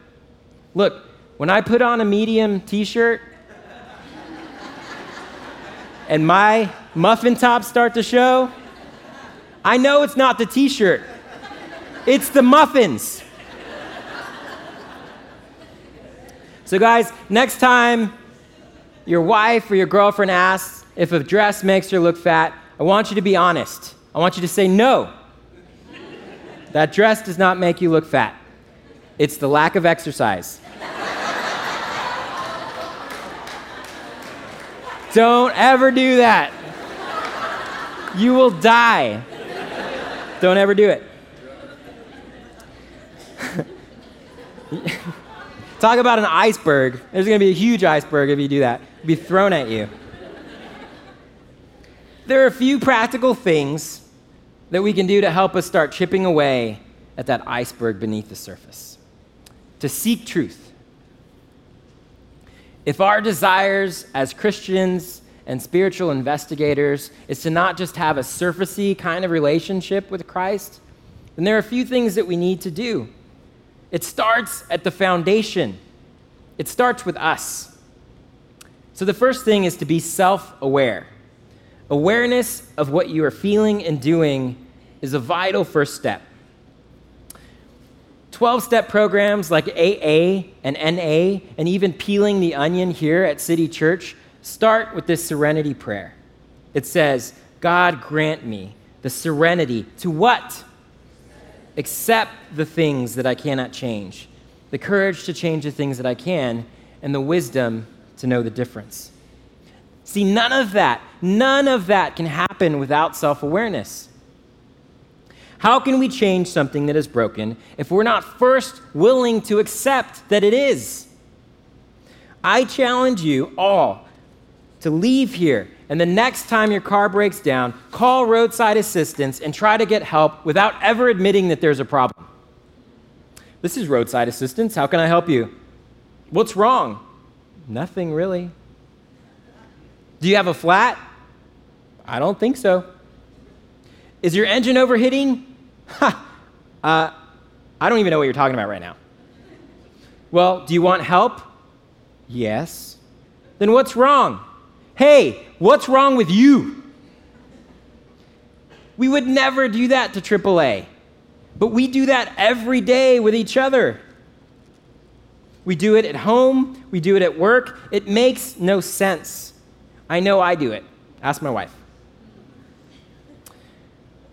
Look, 0.74 1.04
when 1.38 1.52
I 1.52 1.62
put 1.62 1.84
on 1.84 2.02
a 2.02 2.04
medium 2.04 2.62
t 2.62 2.84
shirt 2.84 3.22
and 6.10 6.26
my 6.26 6.72
muffin 6.96 7.36
tops 7.36 7.68
start 7.68 7.94
to 7.94 8.02
show, 8.02 8.52
I 9.64 9.78
know 9.78 10.02
it's 10.02 10.18
not 10.18 10.40
the 10.40 10.48
t 10.48 10.68
shirt, 10.68 11.04
it's 12.08 12.30
the 12.30 12.42
muffins. 12.42 13.22
So, 16.70 16.78
guys, 16.78 17.12
next 17.30 17.58
time 17.60 18.14
your 19.08 19.22
wife 19.22 19.72
or 19.72 19.76
your 19.76 19.88
girlfriend 19.88 20.30
asks 20.30 20.86
if 20.96 21.12
a 21.12 21.18
dress 21.18 21.64
makes 21.64 21.90
her 21.90 22.00
look 22.00 22.16
fat, 22.16 22.54
I 22.80 22.84
want 22.84 23.10
you 23.10 23.16
to 23.16 23.24
be 23.24 23.36
honest. 23.36 23.96
I 24.14 24.20
want 24.20 24.36
you 24.36 24.44
to 24.44 24.48
say, 24.48 24.68
no, 24.68 25.12
that 26.72 26.94
dress 26.94 27.24
does 27.24 27.40
not 27.40 27.58
make 27.58 27.82
you 27.82 27.90
look 27.90 28.06
fat. 28.06 28.40
It's 29.18 29.38
the 29.38 29.48
lack 29.48 29.76
of 29.76 29.88
exercise. 29.88 30.62
Don't 35.16 35.58
ever 35.58 35.90
do 35.90 36.18
that. 36.18 36.54
You 38.16 38.36
will 38.36 38.52
die. 38.52 39.24
Don't 40.40 40.58
ever 40.58 40.76
do 40.76 40.88
it. 40.88 41.04
Talk 45.80 45.98
about 45.98 46.20
an 46.20 46.26
iceberg. 46.26 47.00
There's 47.14 47.26
going 47.26 47.40
to 47.40 47.46
be 47.46 47.52
a 47.52 47.54
huge 47.54 47.86
iceberg 47.86 48.30
if 48.30 48.38
you 48.38 48.50
do 48.50 48.60
that. 48.60 48.82
It'll 48.98 49.08
be 49.08 49.16
thrown 49.16 49.54
at 49.54 49.70
you. 49.70 49.88
There 52.26 52.44
are 52.44 52.48
a 52.48 52.52
few 52.52 52.80
practical 52.80 53.34
things 53.34 54.02
that 54.72 54.84
we 54.84 54.92
can 54.92 55.08
do 55.08 55.22
to 55.22 55.32
help 55.32 55.56
us 55.56 55.66
start 55.66 55.94
chipping 55.94 56.26
away 56.26 56.80
at 57.18 57.28
that 57.28 57.48
iceberg 57.48 58.00
beneath 58.00 58.28
the 58.28 58.36
surface. 58.36 58.98
To 59.80 59.88
seek 59.88 60.26
truth. 60.26 60.74
If 62.86 63.00
our 63.00 63.22
desires 63.22 64.06
as 64.14 64.34
Christians 64.34 65.22
and 65.46 65.62
spiritual 65.62 66.12
investigators 66.12 67.10
is 67.30 67.42
to 67.44 67.50
not 67.50 67.78
just 67.78 67.96
have 67.96 68.18
a 68.18 68.22
surfacey 68.22 68.98
kind 68.98 69.24
of 69.24 69.32
relationship 69.32 70.12
with 70.12 70.28
Christ, 70.28 70.82
then 71.38 71.46
there 71.46 71.56
are 71.56 71.60
a 71.60 71.64
few 71.64 71.86
things 71.86 72.16
that 72.16 72.28
we 72.28 72.36
need 72.36 72.60
to 72.62 72.70
do. 72.70 73.08
It 73.92 74.04
starts 74.04 74.64
at 74.70 74.84
the 74.84 74.92
foundation, 74.92 75.78
it 76.58 76.68
starts 76.68 77.06
with 77.06 77.18
us. 77.18 77.78
So 78.94 79.06
the 79.06 79.14
first 79.14 79.46
thing 79.46 79.64
is 79.64 79.78
to 79.78 79.86
be 79.86 80.00
self 80.00 80.54
aware. 80.62 81.08
Awareness 81.90 82.70
of 82.78 82.90
what 82.90 83.10
you 83.10 83.24
are 83.24 83.32
feeling 83.32 83.84
and 83.84 84.00
doing 84.02 84.56
is 85.02 85.14
a 85.14 85.20
vital 85.20 85.64
first 85.64 85.96
step. 85.96 86.22
12 88.32 88.64
step 88.64 88.90
programs 88.90 89.50
like 89.50 89.68
AA 89.70 90.44
and 90.64 90.78
NA, 90.78 91.40
and 91.58 91.68
even 91.68 91.94
peeling 91.94 92.40
the 92.40 92.56
onion 92.56 92.92
here 92.92 93.24
at 93.24 93.42
City 93.42 93.68
Church, 93.68 94.16
start 94.42 94.94
with 94.94 95.08
this 95.08 95.26
serenity 95.26 95.74
prayer. 95.74 96.14
It 96.74 96.86
says, 96.86 97.34
God 97.60 98.02
grant 98.02 98.46
me 98.46 98.76
the 99.02 99.10
serenity 99.10 99.86
to 100.00 100.12
what? 100.12 100.64
Accept 101.80 102.32
the 102.56 102.66
things 102.66 103.16
that 103.16 103.26
I 103.26 103.36
cannot 103.36 103.72
change, 103.72 104.28
the 104.70 104.78
courage 104.78 105.24
to 105.24 105.34
change 105.34 105.64
the 105.64 105.72
things 105.72 105.96
that 105.96 106.06
I 106.06 106.14
can, 106.14 106.66
and 107.02 107.16
the 107.16 107.22
wisdom 107.22 107.88
to 108.18 108.28
know 108.28 108.44
the 108.44 108.50
difference. 108.50 109.12
See, 110.04 110.26
none 110.26 110.52
of 110.52 110.74
that, 110.74 111.02
none 111.22 111.70
of 111.70 111.88
that 111.88 112.18
can 112.18 112.26
happen 112.26 112.80
without 112.80 113.16
self 113.16 113.44
awareness. 113.44 114.10
How 115.60 115.80
can 115.80 116.00
we 116.00 116.10
change 116.10 116.50
something 116.50 116.86
that 116.88 116.98
is 116.98 117.08
broken 117.08 117.56
if 117.78 117.92
we're 117.92 118.04
not 118.04 118.26
first 118.26 118.82
willing 118.94 119.42
to 119.44 119.60
accept 119.60 120.28
that 120.28 120.44
it 120.44 120.54
is? 120.54 121.08
I 122.44 122.66
challenge 122.66 123.22
you 123.22 123.54
all 123.58 124.06
to 124.82 124.90
leave 124.90 125.34
here 125.34 125.68
and 125.90 126.00
the 126.00 126.06
next 126.06 126.48
time 126.48 126.72
your 126.72 126.82
car 126.82 127.10
breaks 127.10 127.40
down, 127.40 127.74
call 127.92 128.28
roadside 128.28 128.78
assistance 128.78 129.40
and 129.40 129.54
try 129.54 129.76
to 129.76 129.86
get 129.88 130.04
help 130.04 130.46
without 130.46 130.76
ever 130.84 131.10
admitting 131.10 131.48
that 131.50 131.62
there's 131.62 131.80
a 131.80 131.86
problem. 131.86 132.28
This 133.62 133.76
is 133.76 133.88
roadside 133.88 134.28
assistance. 134.28 134.76
How 134.76 134.86
can 134.86 135.00
I 135.00 135.08
help 135.08 135.28
you? 135.28 135.54
What's 136.30 136.56
wrong? 136.56 137.06
Nothing 137.68 138.14
really. 138.14 138.52
Do 140.22 140.30
you 140.30 140.36
have 140.36 140.48
a 140.48 140.54
flat? 140.54 140.98
I 142.06 142.20
don't 142.20 142.40
think 142.40 142.56
so. 142.56 142.86
Is 144.22 144.36
your 144.36 144.46
engine 144.46 144.78
overheating? 144.78 145.46
Ha! 145.88 146.26
Uh, 146.84 147.12
I 147.82 147.90
don't 147.90 148.00
even 148.00 148.12
know 148.12 148.20
what 148.20 148.26
you're 148.26 148.34
talking 148.34 148.54
about 148.54 148.70
right 148.70 148.82
now. 148.82 148.96
Well, 150.32 150.66
do 150.66 150.74
you 150.74 150.82
want 150.82 151.04
help? 151.04 151.42
Yes. 152.28 152.98
Then 153.58 153.72
what's 153.72 153.96
wrong? 153.96 154.46
Hey, 155.00 155.46
what's 155.60 155.88
wrong 155.88 156.18
with 156.18 156.30
you? 156.30 156.84
We 158.98 159.08
would 159.08 159.26
never 159.26 159.70
do 159.70 159.88
that 159.88 160.14
to 160.16 160.20
AAA, 160.20 160.88
but 161.58 161.68
we 161.68 161.88
do 161.88 162.08
that 162.08 162.34
every 162.36 162.82
day 162.82 163.22
with 163.22 163.34
each 163.34 163.56
other. 163.56 164.02
We 165.64 165.78
do 165.78 165.96
it 165.96 166.04
at 166.04 166.18
home, 166.18 166.84
we 166.92 167.00
do 167.00 167.16
it 167.16 167.22
at 167.22 167.40
work. 167.40 167.80
It 167.94 168.10
makes 168.10 168.58
no 168.58 168.82
sense. 168.82 169.54
I 170.10 170.20
know 170.20 170.42
I 170.42 170.56
do 170.56 170.74
it. 170.74 170.84
Ask 171.24 171.42
my 171.42 171.50
wife. 171.50 171.74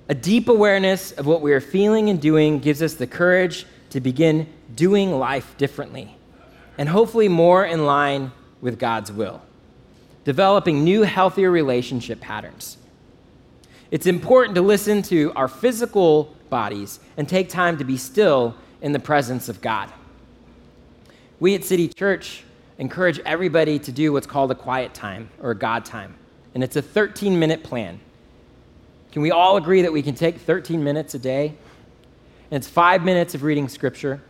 A 0.08 0.16
deep 0.16 0.48
awareness 0.48 1.12
of 1.12 1.26
what 1.26 1.42
we 1.42 1.52
are 1.52 1.60
feeling 1.60 2.10
and 2.10 2.20
doing 2.20 2.58
gives 2.58 2.82
us 2.82 2.94
the 2.94 3.06
courage 3.06 3.66
to 3.90 4.00
begin 4.00 4.48
doing 4.74 5.16
life 5.16 5.56
differently 5.58 6.16
and 6.76 6.88
hopefully 6.88 7.28
more 7.28 7.64
in 7.64 7.86
line 7.86 8.32
with 8.60 8.80
God's 8.80 9.12
will, 9.12 9.42
developing 10.26 10.82
new, 10.82 11.02
healthier 11.02 11.52
relationship 11.52 12.20
patterns. 12.20 12.78
It's 13.92 14.06
important 14.06 14.56
to 14.56 14.60
listen 14.60 15.02
to 15.02 15.32
our 15.36 15.46
physical 15.46 16.34
bodies 16.50 16.98
and 17.16 17.28
take 17.28 17.48
time 17.48 17.78
to 17.78 17.84
be 17.84 17.96
still 17.96 18.56
in 18.82 18.90
the 18.90 18.98
presence 18.98 19.48
of 19.48 19.60
God. 19.60 19.88
We 21.38 21.54
at 21.54 21.62
City 21.62 21.86
Church 21.86 22.42
encourage 22.76 23.20
everybody 23.20 23.78
to 23.78 23.92
do 23.92 24.12
what's 24.12 24.26
called 24.26 24.50
a 24.50 24.56
quiet 24.56 24.94
time 24.94 25.30
or 25.40 25.52
a 25.52 25.54
God 25.54 25.84
time, 25.84 26.16
and 26.54 26.64
it's 26.64 26.74
a 26.74 26.82
13 26.82 27.38
minute 27.38 27.62
plan. 27.62 28.00
Can 29.12 29.22
we 29.22 29.30
all 29.30 29.56
agree 29.56 29.82
that 29.82 29.92
we 29.92 30.02
can 30.02 30.16
take 30.16 30.38
13 30.38 30.82
minutes 30.82 31.14
a 31.14 31.20
day? 31.20 31.54
And 32.50 32.60
it's 32.60 32.68
five 32.68 33.04
minutes 33.04 33.36
of 33.36 33.44
reading 33.44 33.68
scripture, 33.68 34.20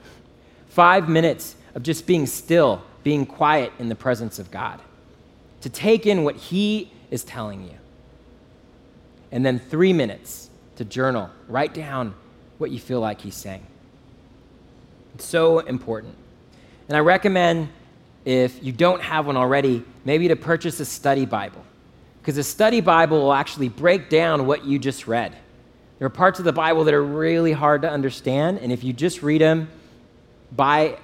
five 0.68 1.08
minutes 1.08 1.56
of 1.74 1.82
just 1.82 2.06
being 2.06 2.26
still, 2.26 2.82
being 3.02 3.24
quiet 3.24 3.72
in 3.78 3.88
the 3.88 3.94
presence 3.94 4.38
of 4.38 4.50
God, 4.50 4.82
to 5.66 5.72
take 5.72 6.06
in 6.06 6.22
what 6.22 6.36
He 6.36 6.92
is 7.10 7.24
telling 7.24 7.64
you. 7.64 7.74
And 9.32 9.44
then 9.44 9.58
three 9.58 9.92
minutes 9.92 10.48
to 10.76 10.84
journal, 10.84 11.28
write 11.48 11.74
down 11.74 12.14
what 12.58 12.70
you 12.70 12.78
feel 12.78 13.00
like 13.00 13.20
He's 13.20 13.34
saying. 13.34 13.66
It's 15.16 15.24
so 15.24 15.58
important. 15.58 16.14
And 16.86 16.96
I 16.96 17.00
recommend, 17.00 17.68
if 18.24 18.62
you 18.62 18.70
don't 18.70 19.02
have 19.02 19.26
one 19.26 19.36
already, 19.36 19.82
maybe 20.04 20.28
to 20.28 20.36
purchase 20.36 20.78
a 20.78 20.84
study 20.84 21.26
Bible 21.26 21.64
because 22.20 22.38
a 22.38 22.44
study 22.44 22.80
Bible 22.80 23.18
will 23.18 23.32
actually 23.32 23.68
break 23.68 24.08
down 24.08 24.46
what 24.46 24.64
you 24.64 24.78
just 24.78 25.08
read. 25.08 25.36
There 25.98 26.06
are 26.06 26.10
parts 26.10 26.38
of 26.38 26.44
the 26.44 26.52
Bible 26.52 26.84
that 26.84 26.94
are 26.94 27.02
really 27.02 27.52
hard 27.52 27.82
to 27.82 27.90
understand, 27.90 28.58
and 28.58 28.70
if 28.70 28.84
you 28.84 28.92
just 28.92 29.20
read 29.20 29.40
them 29.40 29.68
by 30.52 30.98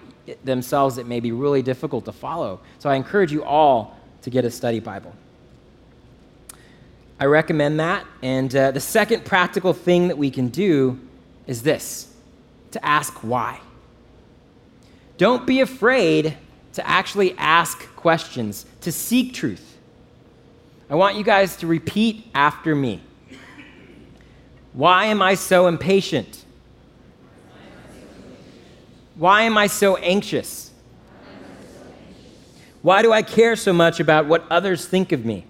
themselves, 0.44 0.98
it 0.98 1.08
may 1.08 1.18
be 1.18 1.32
really 1.32 1.62
difficult 1.62 2.04
to 2.04 2.12
follow. 2.12 2.60
So 2.78 2.88
I 2.88 2.94
encourage 2.94 3.32
you 3.32 3.42
all 3.42 3.98
to 4.22 4.30
get 4.30 4.44
a 4.44 4.50
study 4.50 4.80
Bible. 4.80 5.14
I 7.20 7.26
recommend 7.26 7.78
that. 7.78 8.04
And 8.22 8.54
uh, 8.54 8.72
the 8.72 8.80
second 8.80 9.24
practical 9.24 9.72
thing 9.72 10.08
that 10.08 10.18
we 10.18 10.30
can 10.30 10.48
do 10.48 10.98
is 11.46 11.62
this 11.62 12.12
to 12.72 12.84
ask 12.84 13.22
why. 13.22 13.60
Don't 15.18 15.46
be 15.46 15.60
afraid 15.60 16.36
to 16.72 16.84
actually 16.84 17.36
ask 17.38 17.86
questions, 17.94 18.66
to 18.80 18.90
seek 18.90 19.34
truth. 19.34 19.78
I 20.90 20.96
want 20.96 21.16
you 21.16 21.22
guys 21.22 21.56
to 21.58 21.68
repeat 21.68 22.26
after 22.34 22.74
me. 22.74 23.00
Why 24.72 25.06
am 25.06 25.22
I 25.22 25.34
so 25.34 25.68
impatient? 25.68 26.44
Why 29.14 29.42
am 29.42 29.56
I 29.56 29.68
so 29.68 29.96
anxious? 29.98 30.71
Why 32.82 33.02
do 33.02 33.12
I 33.12 33.22
care 33.22 33.54
so 33.54 33.72
much 33.72 34.00
about 34.00 34.26
what 34.26 34.44
others 34.50 34.84
think 34.86 35.12
of 35.12 35.24
me? 35.24 35.44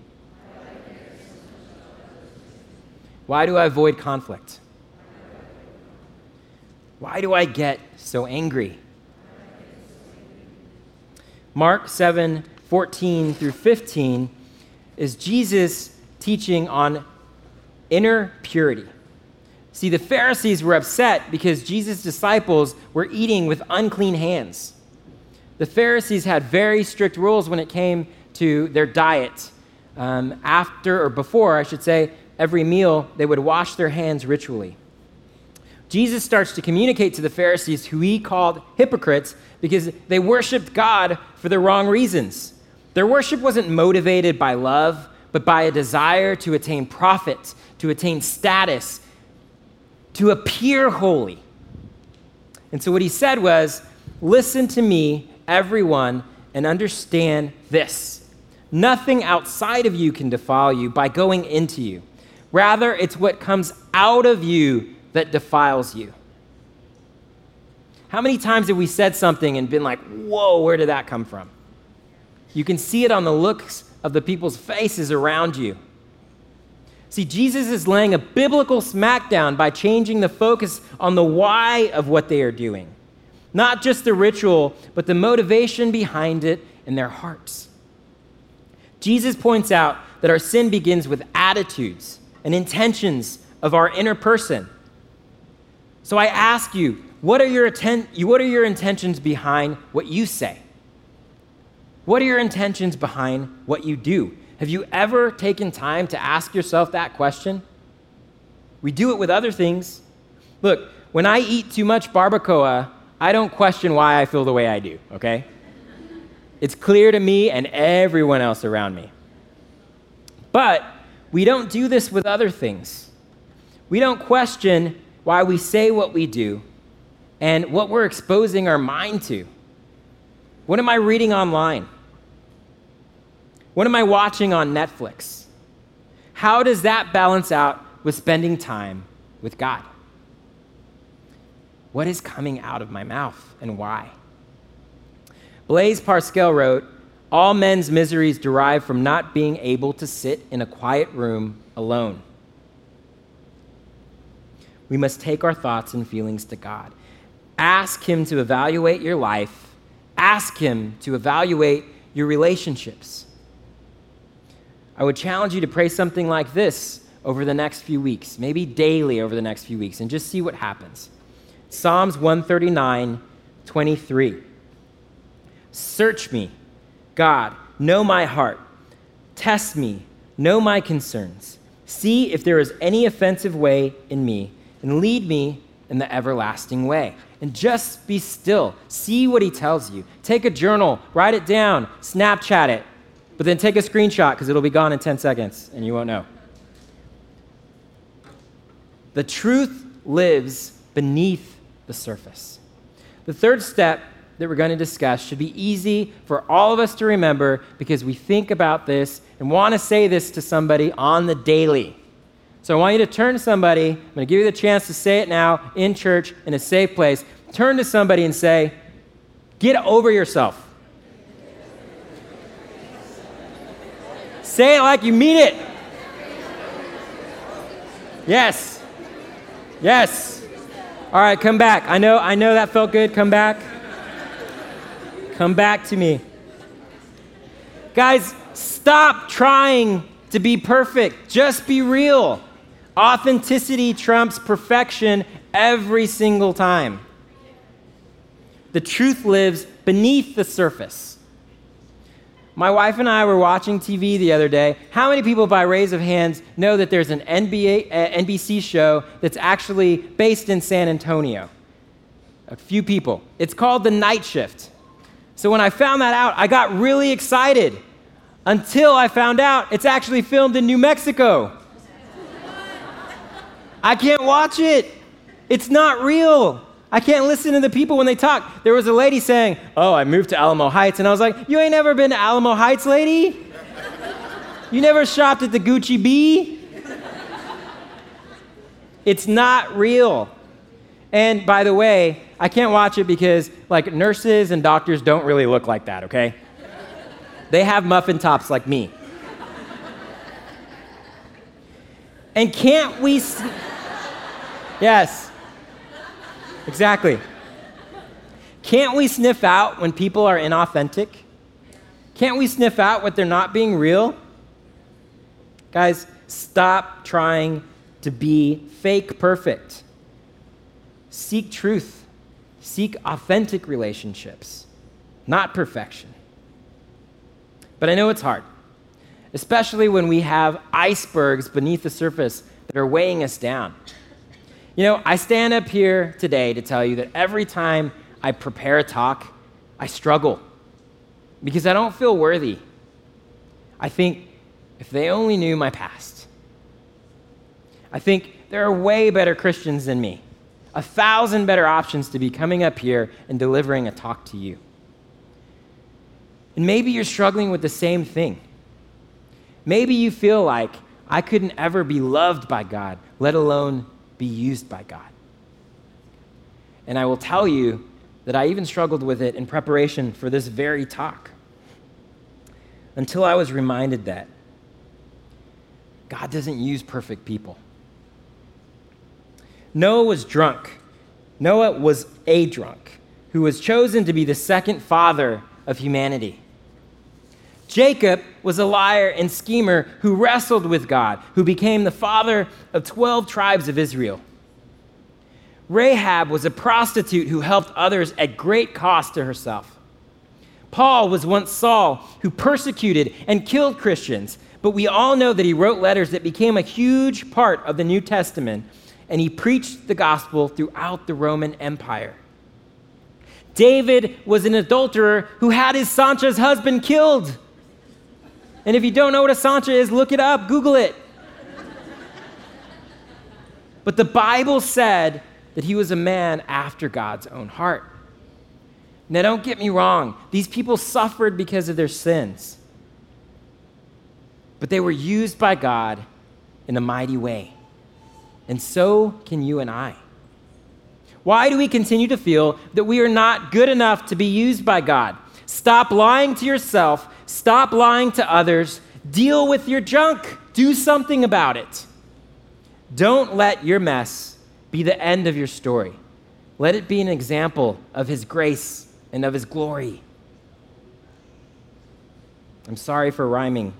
Why 3.26 3.46
do 3.46 3.56
I 3.56 3.64
avoid 3.64 3.96
conflict? 3.96 4.60
Why 6.98 7.20
do 7.22 7.32
I 7.32 7.46
get 7.46 7.80
so 7.96 8.26
angry? 8.26 8.78
Mark 11.54 11.88
7 11.88 12.44
14 12.68 13.34
through 13.34 13.52
15 13.52 14.30
is 14.96 15.14
Jesus 15.16 15.94
teaching 16.20 16.68
on 16.68 17.04
inner 17.90 18.32
purity. 18.42 18.86
See, 19.72 19.88
the 19.88 19.98
Pharisees 19.98 20.62
were 20.62 20.74
upset 20.74 21.30
because 21.30 21.64
Jesus' 21.64 22.02
disciples 22.02 22.74
were 22.94 23.08
eating 23.10 23.46
with 23.46 23.62
unclean 23.68 24.14
hands. 24.14 24.72
The 25.62 25.66
Pharisees 25.66 26.24
had 26.24 26.42
very 26.42 26.82
strict 26.82 27.16
rules 27.16 27.48
when 27.48 27.60
it 27.60 27.68
came 27.68 28.08
to 28.34 28.66
their 28.70 28.84
diet. 28.84 29.52
Um, 29.96 30.40
after, 30.42 31.04
or 31.04 31.08
before, 31.08 31.56
I 31.56 31.62
should 31.62 31.84
say, 31.84 32.10
every 32.36 32.64
meal, 32.64 33.08
they 33.16 33.26
would 33.26 33.38
wash 33.38 33.76
their 33.76 33.90
hands 33.90 34.26
ritually. 34.26 34.76
Jesus 35.88 36.24
starts 36.24 36.50
to 36.56 36.62
communicate 36.62 37.14
to 37.14 37.22
the 37.22 37.30
Pharisees, 37.30 37.86
who 37.86 38.00
he 38.00 38.18
called 38.18 38.60
hypocrites, 38.74 39.36
because 39.60 39.92
they 40.08 40.18
worshiped 40.18 40.74
God 40.74 41.16
for 41.36 41.48
the 41.48 41.60
wrong 41.60 41.86
reasons. 41.86 42.54
Their 42.94 43.06
worship 43.06 43.38
wasn't 43.38 43.68
motivated 43.68 44.40
by 44.40 44.54
love, 44.54 45.08
but 45.30 45.44
by 45.44 45.62
a 45.62 45.70
desire 45.70 46.34
to 46.34 46.54
attain 46.54 46.86
profit, 46.86 47.54
to 47.78 47.88
attain 47.88 48.20
status, 48.20 49.00
to 50.14 50.30
appear 50.30 50.90
holy. 50.90 51.38
And 52.72 52.82
so 52.82 52.90
what 52.90 53.00
he 53.00 53.08
said 53.08 53.38
was, 53.38 53.80
Listen 54.20 54.66
to 54.68 54.82
me, 54.82 55.28
everyone, 55.46 56.24
and 56.54 56.66
understand 56.66 57.52
this. 57.70 58.28
Nothing 58.70 59.22
outside 59.22 59.86
of 59.86 59.94
you 59.94 60.12
can 60.12 60.30
defile 60.30 60.72
you 60.72 60.90
by 60.90 61.08
going 61.08 61.44
into 61.44 61.82
you. 61.82 62.02
Rather, 62.52 62.94
it's 62.94 63.16
what 63.16 63.40
comes 63.40 63.72
out 63.94 64.26
of 64.26 64.44
you 64.44 64.94
that 65.12 65.30
defiles 65.30 65.94
you. 65.94 66.12
How 68.08 68.20
many 68.20 68.36
times 68.36 68.68
have 68.68 68.76
we 68.76 68.86
said 68.86 69.16
something 69.16 69.56
and 69.56 69.70
been 69.70 69.82
like, 69.82 69.98
whoa, 70.00 70.60
where 70.60 70.76
did 70.76 70.88
that 70.90 71.06
come 71.06 71.24
from? 71.24 71.48
You 72.52 72.64
can 72.64 72.76
see 72.76 73.04
it 73.04 73.10
on 73.10 73.24
the 73.24 73.32
looks 73.32 73.84
of 74.02 74.12
the 74.12 74.20
people's 74.20 74.56
faces 74.56 75.10
around 75.10 75.56
you. 75.56 75.78
See, 77.08 77.24
Jesus 77.24 77.68
is 77.68 77.88
laying 77.88 78.14
a 78.14 78.18
biblical 78.18 78.80
smackdown 78.80 79.56
by 79.56 79.70
changing 79.70 80.20
the 80.20 80.28
focus 80.28 80.80
on 80.98 81.14
the 81.14 81.24
why 81.24 81.90
of 81.92 82.08
what 82.08 82.28
they 82.28 82.42
are 82.42 82.52
doing. 82.52 82.88
Not 83.54 83.82
just 83.82 84.04
the 84.04 84.14
ritual, 84.14 84.74
but 84.94 85.06
the 85.06 85.14
motivation 85.14 85.90
behind 85.90 86.44
it 86.44 86.64
in 86.86 86.94
their 86.94 87.08
hearts. 87.08 87.68
Jesus 89.00 89.36
points 89.36 89.70
out 89.70 89.98
that 90.20 90.30
our 90.30 90.38
sin 90.38 90.70
begins 90.70 91.08
with 91.08 91.22
attitudes 91.34 92.20
and 92.44 92.54
intentions 92.54 93.38
of 93.60 93.74
our 93.74 93.90
inner 93.90 94.14
person. 94.14 94.68
So 96.02 96.16
I 96.16 96.26
ask 96.26 96.74
you, 96.74 97.02
what 97.20 97.40
are 97.40 97.46
your, 97.46 97.66
atten- 97.66 98.08
what 98.18 98.40
are 98.40 98.46
your 98.46 98.64
intentions 98.64 99.20
behind 99.20 99.76
what 99.92 100.06
you 100.06 100.26
say? 100.26 100.58
What 102.04 102.20
are 102.22 102.24
your 102.24 102.40
intentions 102.40 102.96
behind 102.96 103.62
what 103.66 103.84
you 103.84 103.96
do? 103.96 104.36
Have 104.58 104.68
you 104.68 104.84
ever 104.92 105.30
taken 105.30 105.70
time 105.70 106.06
to 106.08 106.20
ask 106.20 106.54
yourself 106.54 106.92
that 106.92 107.14
question? 107.14 107.62
We 108.80 108.90
do 108.90 109.12
it 109.12 109.18
with 109.18 109.30
other 109.30 109.52
things. 109.52 110.00
Look, 110.62 110.88
when 111.12 111.26
I 111.26 111.38
eat 111.38 111.70
too 111.70 111.84
much 111.84 112.12
barbacoa, 112.12 112.90
I 113.22 113.30
don't 113.30 113.52
question 113.52 113.94
why 113.94 114.20
I 114.20 114.24
feel 114.26 114.44
the 114.44 114.52
way 114.52 114.66
I 114.66 114.80
do, 114.80 114.98
okay? 115.12 115.44
It's 116.60 116.74
clear 116.74 117.12
to 117.12 117.20
me 117.20 117.52
and 117.52 117.68
everyone 117.68 118.40
else 118.40 118.64
around 118.64 118.96
me. 118.96 119.12
But 120.50 120.84
we 121.30 121.44
don't 121.44 121.70
do 121.70 121.86
this 121.86 122.10
with 122.10 122.26
other 122.26 122.50
things. 122.50 123.12
We 123.88 124.00
don't 124.00 124.18
question 124.18 125.00
why 125.22 125.44
we 125.44 125.56
say 125.56 125.92
what 125.92 126.12
we 126.12 126.26
do 126.26 126.62
and 127.40 127.66
what 127.66 127.88
we're 127.88 128.06
exposing 128.06 128.66
our 128.66 128.76
mind 128.76 129.22
to. 129.22 129.46
What 130.66 130.80
am 130.80 130.88
I 130.88 130.96
reading 130.96 131.32
online? 131.32 131.88
What 133.74 133.86
am 133.86 133.94
I 133.94 134.02
watching 134.02 134.52
on 134.52 134.74
Netflix? 134.74 135.44
How 136.32 136.64
does 136.64 136.82
that 136.82 137.12
balance 137.12 137.52
out 137.52 137.86
with 138.02 138.16
spending 138.16 138.58
time 138.58 139.04
with 139.42 139.58
God? 139.58 139.84
What 141.92 142.06
is 142.06 142.20
coming 142.20 142.60
out 142.60 142.82
of 142.82 142.90
my 142.90 143.04
mouth 143.04 143.54
and 143.60 143.76
why? 143.76 144.10
Blaise 145.66 146.00
Pascal 146.00 146.52
wrote, 146.52 146.84
All 147.30 147.54
men's 147.54 147.90
miseries 147.90 148.38
derive 148.38 148.84
from 148.84 149.02
not 149.02 149.34
being 149.34 149.58
able 149.58 149.92
to 149.94 150.06
sit 150.06 150.40
in 150.50 150.62
a 150.62 150.66
quiet 150.66 151.10
room 151.12 151.62
alone. 151.76 152.22
We 154.88 154.96
must 154.96 155.20
take 155.20 155.44
our 155.44 155.54
thoughts 155.54 155.94
and 155.94 156.06
feelings 156.06 156.44
to 156.46 156.56
God. 156.56 156.92
Ask 157.58 158.02
Him 158.04 158.24
to 158.26 158.38
evaluate 158.40 159.00
your 159.00 159.16
life, 159.16 159.68
ask 160.16 160.58
Him 160.58 160.96
to 161.00 161.14
evaluate 161.14 161.84
your 162.14 162.26
relationships. 162.26 163.26
I 164.96 165.04
would 165.04 165.16
challenge 165.16 165.54
you 165.54 165.62
to 165.62 165.66
pray 165.66 165.88
something 165.88 166.28
like 166.28 166.52
this 166.52 167.00
over 167.24 167.44
the 167.44 167.54
next 167.54 167.82
few 167.82 168.00
weeks, 168.00 168.38
maybe 168.38 168.66
daily 168.66 169.20
over 169.20 169.34
the 169.34 169.42
next 169.42 169.64
few 169.64 169.78
weeks, 169.78 170.00
and 170.00 170.10
just 170.10 170.26
see 170.26 170.42
what 170.42 170.54
happens. 170.54 171.08
Psalms 171.72 172.18
139, 172.18 173.18
23. 173.64 174.42
Search 175.72 176.30
me, 176.30 176.50
God, 177.14 177.56
know 177.78 178.04
my 178.04 178.26
heart. 178.26 178.60
Test 179.36 179.74
me, 179.74 180.02
know 180.36 180.60
my 180.60 180.82
concerns. 180.82 181.58
See 181.86 182.30
if 182.30 182.44
there 182.44 182.58
is 182.58 182.74
any 182.82 183.06
offensive 183.06 183.56
way 183.56 183.94
in 184.10 184.22
me, 184.22 184.50
and 184.82 185.00
lead 185.00 185.26
me 185.26 185.62
in 185.88 185.96
the 185.96 186.12
everlasting 186.12 186.86
way. 186.86 187.14
And 187.40 187.54
just 187.54 188.06
be 188.06 188.18
still. 188.18 188.74
See 188.88 189.26
what 189.26 189.40
he 189.40 189.50
tells 189.50 189.90
you. 189.90 190.04
Take 190.22 190.44
a 190.44 190.50
journal, 190.50 190.98
write 191.14 191.32
it 191.32 191.46
down, 191.46 191.86
Snapchat 192.02 192.68
it, 192.68 192.84
but 193.38 193.46
then 193.46 193.56
take 193.56 193.76
a 193.76 193.82
screenshot 193.82 194.32
because 194.32 194.50
it'll 194.50 194.60
be 194.60 194.68
gone 194.68 194.92
in 194.92 194.98
10 194.98 195.16
seconds 195.16 195.70
and 195.74 195.86
you 195.86 195.94
won't 195.94 196.06
know. 196.06 196.26
The 199.14 199.24
truth 199.24 199.86
lives 200.04 200.72
beneath 200.92 201.56
the 201.86 201.92
surface. 201.92 202.58
The 203.26 203.32
third 203.32 203.62
step 203.62 204.02
that 204.38 204.48
we're 204.48 204.54
going 204.54 204.70
to 204.70 204.76
discuss 204.76 205.24
should 205.24 205.38
be 205.38 205.60
easy 205.60 206.12
for 206.24 206.50
all 206.50 206.72
of 206.72 206.78
us 206.78 206.94
to 206.96 207.04
remember 207.04 207.62
because 207.78 208.04
we 208.04 208.14
think 208.14 208.50
about 208.50 208.86
this 208.86 209.20
and 209.38 209.50
want 209.50 209.72
to 209.72 209.78
say 209.78 210.08
this 210.08 210.30
to 210.32 210.42
somebody 210.42 210.90
on 210.92 211.26
the 211.26 211.34
daily. 211.34 211.96
So 212.62 212.76
I 212.76 212.80
want 212.80 212.98
you 212.98 213.06
to 213.06 213.12
turn 213.12 213.34
to 213.34 213.38
somebody. 213.38 213.90
I'm 213.90 214.14
going 214.14 214.26
to 214.26 214.26
give 214.26 214.38
you 214.38 214.44
the 214.44 214.52
chance 214.52 214.86
to 214.86 214.94
say 214.94 215.20
it 215.20 215.28
now 215.28 215.72
in 215.74 215.94
church 215.94 216.34
in 216.46 216.54
a 216.54 216.58
safe 216.58 216.94
place. 216.94 217.24
Turn 217.52 217.76
to 217.76 217.84
somebody 217.84 218.24
and 218.24 218.34
say, 218.34 218.72
Get 219.58 219.76
over 219.76 220.10
yourself. 220.10 220.68
Say 224.42 224.76
it 224.76 224.80
like 224.80 225.04
you 225.04 225.12
mean 225.12 225.38
it. 225.38 225.54
Yes. 228.26 228.82
Yes. 229.80 230.41
All 231.12 231.20
right, 231.20 231.38
come 231.38 231.58
back. 231.58 231.84
I 231.88 231.98
know 231.98 232.16
I 232.18 232.34
know 232.36 232.54
that 232.54 232.70
felt 232.70 232.90
good. 232.90 233.12
Come 233.12 233.28
back. 233.28 233.60
Come 235.34 235.52
back 235.52 235.84
to 235.88 235.96
me. 235.96 236.20
Guys, 237.92 238.34
stop 238.54 239.28
trying 239.28 240.08
to 240.30 240.38
be 240.38 240.56
perfect. 240.56 241.28
Just 241.28 241.66
be 241.66 241.82
real. 241.82 242.40
Authenticity 242.96 243.92
trumps 243.92 244.38
perfection 244.38 245.26
every 245.52 246.06
single 246.06 246.54
time. 246.54 247.00
The 248.72 248.80
truth 248.80 249.26
lives 249.26 249.66
beneath 249.84 250.34
the 250.34 250.44
surface. 250.44 251.18
My 252.54 252.70
wife 252.70 252.98
and 252.98 253.08
I 253.08 253.24
were 253.24 253.38
watching 253.38 253.80
TV 253.80 254.18
the 254.18 254.32
other 254.32 254.48
day. 254.48 254.76
How 254.90 255.08
many 255.08 255.22
people, 255.22 255.46
by 255.46 255.62
raise 255.62 255.92
of 255.92 256.00
hands, 256.00 256.42
know 256.56 256.76
that 256.76 256.90
there's 256.90 257.10
an 257.10 257.20
NBA, 257.20 257.90
uh, 257.90 258.18
NBC 258.18 258.62
show 258.62 259.04
that's 259.22 259.38
actually 259.38 259.96
based 259.96 260.50
in 260.50 260.60
San 260.60 260.88
Antonio? 260.88 261.48
A 262.48 262.56
few 262.56 262.82
people. 262.82 263.22
It's 263.38 263.54
called 263.54 263.84
The 263.84 263.90
Night 263.90 264.24
Shift. 264.24 264.70
So 265.36 265.50
when 265.50 265.62
I 265.62 265.70
found 265.70 266.02
that 266.02 266.12
out, 266.12 266.34
I 266.36 266.46
got 266.46 266.74
really 266.74 267.10
excited 267.10 267.78
until 268.44 268.92
I 268.92 269.08
found 269.08 269.40
out 269.40 269.72
it's 269.72 269.86
actually 269.86 270.20
filmed 270.20 270.54
in 270.54 270.66
New 270.66 270.78
Mexico. 270.78 271.56
I 273.82 273.96
can't 273.96 274.22
watch 274.22 274.58
it. 274.58 274.90
It's 275.48 275.70
not 275.70 276.02
real. 276.02 276.60
I 276.94 277.00
can't 277.00 277.24
listen 277.24 277.54
to 277.54 277.60
the 277.60 277.70
people 277.70 277.96
when 277.96 278.04
they 278.04 278.14
talk. 278.14 278.62
There 278.64 278.74
was 278.74 278.86
a 278.86 278.92
lady 278.92 279.18
saying, 279.18 279.56
Oh, 279.78 279.94
I 279.94 280.04
moved 280.04 280.28
to 280.28 280.38
Alamo 280.38 280.68
Heights. 280.68 280.98
And 280.98 281.08
I 281.08 281.10
was 281.10 281.20
like, 281.20 281.48
You 281.48 281.58
ain't 281.58 281.70
never 281.70 281.94
been 281.94 282.10
to 282.10 282.18
Alamo 282.18 282.54
Heights, 282.54 282.84
lady? 282.84 283.46
You 284.70 284.80
never 284.82 285.06
shopped 285.06 285.42
at 285.42 285.52
the 285.52 285.58
Gucci 285.58 285.94
H-E-B? 285.94 286.58
It's 289.04 289.26
not 289.26 289.74
real. 289.76 290.28
And 291.10 291.44
by 291.44 291.64
the 291.64 291.74
way, 291.74 292.22
I 292.38 292.48
can't 292.48 292.72
watch 292.72 292.98
it 292.98 293.04
because, 293.04 293.50
like, 293.68 293.92
nurses 293.92 294.50
and 294.50 294.62
doctors 294.62 295.02
don't 295.02 295.24
really 295.24 295.46
look 295.46 295.66
like 295.66 295.86
that, 295.86 296.04
okay? 296.04 296.34
They 297.50 297.64
have 297.64 297.84
muffin 297.84 298.18
tops 298.18 298.48
like 298.48 298.66
me. 298.66 298.90
And 302.34 302.52
can't 302.52 303.00
we. 303.00 303.18
S- 303.18 303.42
yes, 304.80 305.31
exactly. 306.66 307.18
Can't 308.62 308.96
we 308.96 309.08
sniff 309.08 309.44
out 309.44 309.80
when 309.80 309.92
people 309.92 310.24
are 310.24 310.38
inauthentic? 310.38 311.08
Can't 312.14 312.38
we 312.38 312.46
sniff 312.46 312.78
out 312.78 313.02
what 313.02 313.16
they're 313.16 313.24
not 313.24 313.52
being 313.52 313.74
real? 313.74 314.14
Guys, 315.72 316.06
stop 316.26 317.04
trying 317.04 317.64
to 318.02 318.10
be 318.10 318.56
fake 318.80 319.18
perfect. 319.18 319.82
Seek 321.10 321.50
truth, 321.50 322.04
seek 322.60 322.96
authentic 323.04 323.66
relationships, 323.66 324.66
not 325.26 325.54
perfection. 325.54 326.12
But 327.78 327.90
I 327.90 327.94
know 327.94 328.10
it's 328.10 328.22
hard, 328.22 328.44
especially 329.34 329.88
when 329.88 330.08
we 330.08 330.20
have 330.20 330.60
icebergs 330.72 331.48
beneath 331.48 331.82
the 331.82 331.90
surface 331.90 332.42
that 332.66 332.76
are 332.76 332.86
weighing 332.86 333.22
us 333.22 333.36
down. 333.38 333.74
You 334.74 334.84
know, 334.84 335.02
I 335.04 335.16
stand 335.16 335.52
up 335.52 335.68
here 335.68 336.14
today 336.18 336.54
to 336.54 336.62
tell 336.62 336.84
you 336.84 336.96
that 336.96 337.10
every 337.14 337.44
time 337.44 337.92
I 338.22 338.32
prepare 338.32 338.78
a 338.78 338.84
talk, 338.84 339.26
I 339.78 339.86
struggle 339.86 340.40
because 341.44 341.66
I 341.66 341.74
don't 341.74 341.94
feel 341.94 342.16
worthy. 342.16 342.58
I 343.78 343.88
think 343.90 344.28
if 344.78 344.88
they 344.88 345.10
only 345.10 345.36
knew 345.36 345.56
my 345.56 345.70
past. 345.70 346.26
I 347.92 347.98
think 347.98 348.34
there 348.48 348.64
are 348.64 348.72
way 348.72 349.10
better 349.10 349.34
Christians 349.34 349.84
than 349.84 350.00
me, 350.00 350.22
a 350.74 350.80
thousand 350.80 351.44
better 351.44 351.66
options 351.66 352.08
to 352.10 352.18
be 352.18 352.30
coming 352.30 352.62
up 352.62 352.78
here 352.78 353.10
and 353.28 353.38
delivering 353.38 353.88
a 353.88 353.92
talk 353.92 354.24
to 354.26 354.38
you. 354.38 354.58
And 356.56 356.64
maybe 356.66 356.90
you're 356.90 357.04
struggling 357.04 357.50
with 357.50 357.60
the 357.60 357.68
same 357.68 358.04
thing. 358.04 358.40
Maybe 359.66 359.94
you 359.94 360.10
feel 360.10 360.42
like 360.42 360.74
I 361.08 361.20
couldn't 361.20 361.52
ever 361.58 361.84
be 361.84 362.00
loved 362.00 362.48
by 362.48 362.62
God, 362.62 362.98
let 363.18 363.34
alone 363.34 363.86
be 364.22 364.26
used 364.28 364.68
by 364.68 364.84
God. 364.84 365.10
And 366.86 366.96
I 366.96 367.06
will 367.06 367.16
tell 367.16 367.48
you 367.48 367.88
that 368.24 368.36
I 368.36 368.46
even 368.46 368.64
struggled 368.64 369.02
with 369.02 369.20
it 369.20 369.34
in 369.34 369.46
preparation 369.46 370.12
for 370.12 370.30
this 370.30 370.46
very 370.46 370.86
talk 370.86 371.32
until 372.94 373.24
I 373.24 373.34
was 373.34 373.50
reminded 373.50 374.04
that 374.04 374.28
God 376.08 376.30
doesn't 376.30 376.60
use 376.60 376.84
perfect 376.84 377.24
people. 377.24 377.58
Noah 379.74 380.04
was 380.04 380.24
drunk. 380.24 380.78
Noah 381.40 381.72
was 381.72 382.06
a 382.28 382.46
drunk 382.46 383.00
who 383.32 383.42
was 383.42 383.58
chosen 383.58 384.04
to 384.04 384.12
be 384.12 384.24
the 384.24 384.36
second 384.36 384.82
father 384.82 385.42
of 385.66 385.78
humanity. 385.78 386.38
Jacob 387.72 388.20
was 388.42 388.58
a 388.58 388.66
liar 388.66 389.08
and 389.08 389.30
schemer 389.30 389.88
who 390.00 390.14
wrestled 390.14 390.66
with 390.66 390.88
God, 390.88 391.20
who 391.34 391.42
became 391.42 391.84
the 391.84 391.90
father 391.90 392.46
of 392.74 392.84
12 392.84 393.26
tribes 393.26 393.66
of 393.66 393.78
Israel. 393.78 394.20
Rahab 395.70 396.28
was 396.28 396.44
a 396.44 396.50
prostitute 396.50 397.28
who 397.28 397.40
helped 397.40 397.70
others 397.74 398.12
at 398.18 398.36
great 398.36 398.74
cost 398.74 399.14
to 399.14 399.24
herself. 399.24 399.78
Paul 400.70 401.08
was 401.08 401.24
once 401.24 401.50
Saul, 401.50 402.06
who 402.20 402.30
persecuted 402.30 403.14
and 403.26 403.46
killed 403.46 403.78
Christians, 403.78 404.36
but 404.60 404.72
we 404.72 404.86
all 404.86 405.16
know 405.16 405.32
that 405.32 405.46
he 405.46 405.54
wrote 405.54 405.80
letters 405.80 406.10
that 406.10 406.22
became 406.22 406.58
a 406.58 406.62
huge 406.62 407.30
part 407.30 407.64
of 407.64 407.78
the 407.78 407.84
New 407.84 408.02
Testament 408.02 408.66
and 409.08 409.18
he 409.18 409.30
preached 409.30 409.88
the 409.88 409.94
gospel 409.94 410.48
throughout 410.48 411.06
the 411.06 411.14
Roman 411.14 411.54
Empire. 411.54 412.14
David 413.54 414.16
was 414.26 414.44
an 414.44 414.54
adulterer 414.54 415.22
who 415.38 415.50
had 415.50 415.74
his 415.74 415.88
Sancha's 415.88 416.36
husband 416.36 416.82
killed. 416.82 417.38
And 418.64 418.76
if 418.76 418.84
you 418.84 418.90
don't 418.90 419.12
know 419.12 419.22
what 419.22 419.30
a 419.30 419.34
Sancha 419.34 419.72
is, 419.72 419.90
look 419.90 420.12
it 420.12 420.20
up, 420.20 420.48
Google 420.48 420.74
it. 420.74 420.94
But 423.84 423.96
the 423.96 424.04
Bible 424.04 424.60
said 424.60 425.22
that 425.54 425.64
he 425.64 425.74
was 425.74 425.90
a 425.90 425.96
man 425.96 426.42
after 426.46 426.88
God's 426.88 427.26
own 427.26 427.48
heart. 427.48 427.84
Now, 429.08 429.22
don't 429.22 429.42
get 429.42 429.58
me 429.58 429.68
wrong, 429.68 430.16
these 430.30 430.46
people 430.46 430.76
suffered 430.76 431.36
because 431.36 431.68
of 431.68 431.76
their 431.76 431.88
sins, 431.88 432.56
but 434.60 434.70
they 434.70 434.80
were 434.80 434.92
used 434.92 435.38
by 435.38 435.54
God 435.54 436.04
in 436.68 436.76
a 436.76 436.80
mighty 436.80 437.16
way 437.16 437.52
and 438.48 438.60
so 438.60 439.12
can 439.24 439.42
you 439.42 439.60
and 439.60 439.70
I. 439.70 439.94
Why 441.22 441.48
do 441.48 441.56
we 441.56 441.68
continue 441.68 442.08
to 442.08 442.16
feel 442.16 442.58
that 442.74 442.84
we 442.84 443.00
are 443.00 443.08
not 443.08 443.52
good 443.52 443.68
enough 443.68 444.06
to 444.06 444.16
be 444.16 444.26
used 444.26 444.64
by 444.64 444.80
God? 444.80 445.16
Stop 445.46 445.90
lying 445.90 446.34
to 446.36 446.44
yourself, 446.44 447.08
stop 447.32 447.72
lying 447.72 448.12
to 448.12 448.32
others, 448.32 448.80
deal 449.10 449.48
with 449.48 449.68
your 449.68 449.80
junk, 449.80 450.38
do 450.52 450.74
something 450.74 451.24
about 451.24 451.56
it. 451.56 451.86
Don't 452.94 453.36
let 453.36 453.64
your 453.64 453.80
mess 453.80 454.36
be 454.70 454.82
the 454.82 455.00
end 455.00 455.26
of 455.26 455.36
your 455.36 455.46
story. 455.46 455.92
Let 456.58 456.74
it 456.74 456.86
be 456.86 457.00
an 457.00 457.08
example 457.08 457.78
of 457.94 458.06
His 458.06 458.24
grace 458.24 458.86
and 459.12 459.24
of 459.24 459.34
His 459.34 459.44
glory. 459.44 460.00
I'm 462.68 462.76
sorry 462.76 463.10
for 463.10 463.26
rhyming. 463.26 463.72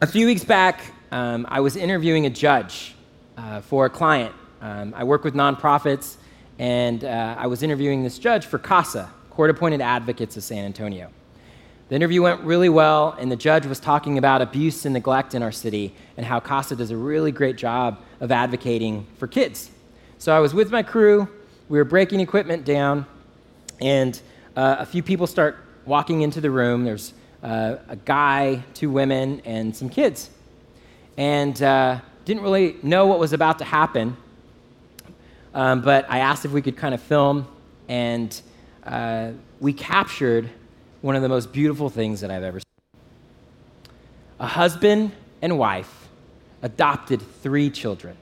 a 0.00 0.06
few 0.06 0.26
weeks 0.26 0.44
back, 0.44 0.92
um, 1.10 1.46
I 1.48 1.60
was 1.60 1.76
interviewing 1.76 2.26
a 2.26 2.30
judge 2.30 2.94
uh, 3.36 3.60
for 3.60 3.86
a 3.86 3.90
client. 3.90 4.34
Um, 4.60 4.94
I 4.96 5.04
work 5.04 5.24
with 5.24 5.34
nonprofits, 5.34 6.16
and 6.58 7.04
uh, 7.04 7.34
I 7.38 7.46
was 7.46 7.62
interviewing 7.62 8.02
this 8.02 8.18
judge 8.18 8.46
for 8.46 8.58
CASA, 8.58 9.10
Court 9.36 9.50
Appointed 9.50 9.80
Advocates 9.80 10.36
of 10.36 10.42
San 10.42 10.64
Antonio. 10.64 11.10
The 11.88 11.94
interview 11.94 12.22
went 12.22 12.40
really 12.40 12.68
well, 12.68 13.14
and 13.20 13.30
the 13.30 13.36
judge 13.36 13.66
was 13.66 13.78
talking 13.78 14.18
about 14.18 14.42
abuse 14.42 14.84
and 14.84 14.94
neglect 14.94 15.34
in 15.34 15.42
our 15.42 15.52
city 15.52 15.94
and 16.16 16.26
how 16.26 16.40
CASA 16.40 16.74
does 16.74 16.90
a 16.90 16.96
really 16.96 17.30
great 17.30 17.56
job 17.56 18.00
of 18.20 18.32
advocating 18.32 19.06
for 19.18 19.28
kids. 19.28 19.70
So 20.18 20.34
I 20.34 20.40
was 20.40 20.54
with 20.54 20.72
my 20.72 20.82
crew, 20.82 21.28
we 21.68 21.76
were 21.78 21.84
breaking 21.84 22.20
equipment 22.20 22.64
down, 22.64 23.06
and 23.78 24.18
uh, 24.56 24.76
a 24.78 24.86
few 24.86 25.02
people 25.02 25.26
start 25.26 25.58
walking 25.84 26.22
into 26.22 26.40
the 26.40 26.50
room. 26.50 26.84
There's 26.84 27.12
uh, 27.42 27.76
a 27.88 27.96
guy, 27.96 28.64
two 28.74 28.90
women, 28.90 29.42
and 29.44 29.76
some 29.76 29.90
kids 29.90 30.30
and 31.16 31.62
uh, 31.62 32.00
didn't 32.24 32.42
really 32.42 32.76
know 32.82 33.06
what 33.06 33.18
was 33.18 33.32
about 33.32 33.58
to 33.58 33.64
happen. 33.64 34.16
Um, 35.54 35.80
but 35.80 36.10
I 36.10 36.18
asked 36.18 36.44
if 36.44 36.52
we 36.52 36.60
could 36.60 36.76
kind 36.76 36.94
of 36.94 37.02
film, 37.02 37.48
and 37.88 38.40
uh, 38.86 39.32
we 39.60 39.72
captured 39.72 40.48
one 41.00 41.16
of 41.16 41.22
the 41.22 41.28
most 41.28 41.52
beautiful 41.52 41.90
things 41.90 42.20
that 42.20 42.30
I've 42.30 42.44
ever 42.44 42.60
seen. 42.60 43.00
A 44.38 44.46
husband 44.46 45.12
and 45.42 45.58
wife 45.58 46.08
adopted 46.62 47.20
three 47.42 47.68
children. 47.70 48.16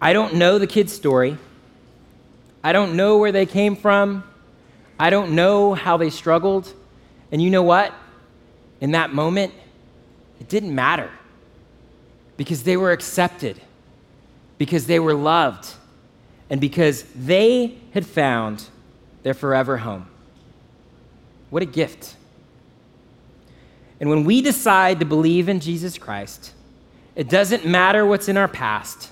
I 0.00 0.12
don't 0.12 0.34
know 0.34 0.58
the 0.58 0.66
kid's 0.66 0.92
story. 0.92 1.38
I 2.64 2.72
don't 2.72 2.96
know 2.96 3.18
where 3.18 3.32
they 3.32 3.46
came 3.46 3.76
from. 3.76 4.24
I 4.98 5.10
don't 5.10 5.34
know 5.34 5.74
how 5.74 5.96
they 5.96 6.10
struggled. 6.10 6.72
And 7.32 7.42
you 7.42 7.50
know 7.50 7.62
what? 7.62 7.92
In 8.80 8.92
that 8.92 9.12
moment, 9.12 9.52
it 10.40 10.48
didn't 10.48 10.74
matter 10.74 11.10
because 12.36 12.62
they 12.62 12.76
were 12.76 12.92
accepted, 12.92 13.60
because 14.58 14.86
they 14.86 14.98
were 14.98 15.14
loved, 15.14 15.68
and 16.50 16.60
because 16.60 17.04
they 17.14 17.78
had 17.92 18.06
found 18.06 18.64
their 19.22 19.34
forever 19.34 19.78
home. 19.78 20.06
What 21.50 21.62
a 21.62 21.66
gift. 21.66 22.16
And 24.00 24.10
when 24.10 24.24
we 24.24 24.42
decide 24.42 24.98
to 25.00 25.06
believe 25.06 25.48
in 25.48 25.60
Jesus 25.60 25.96
Christ, 25.96 26.52
it 27.14 27.28
doesn't 27.28 27.64
matter 27.64 28.04
what's 28.04 28.28
in 28.28 28.36
our 28.36 28.48
past. 28.48 29.10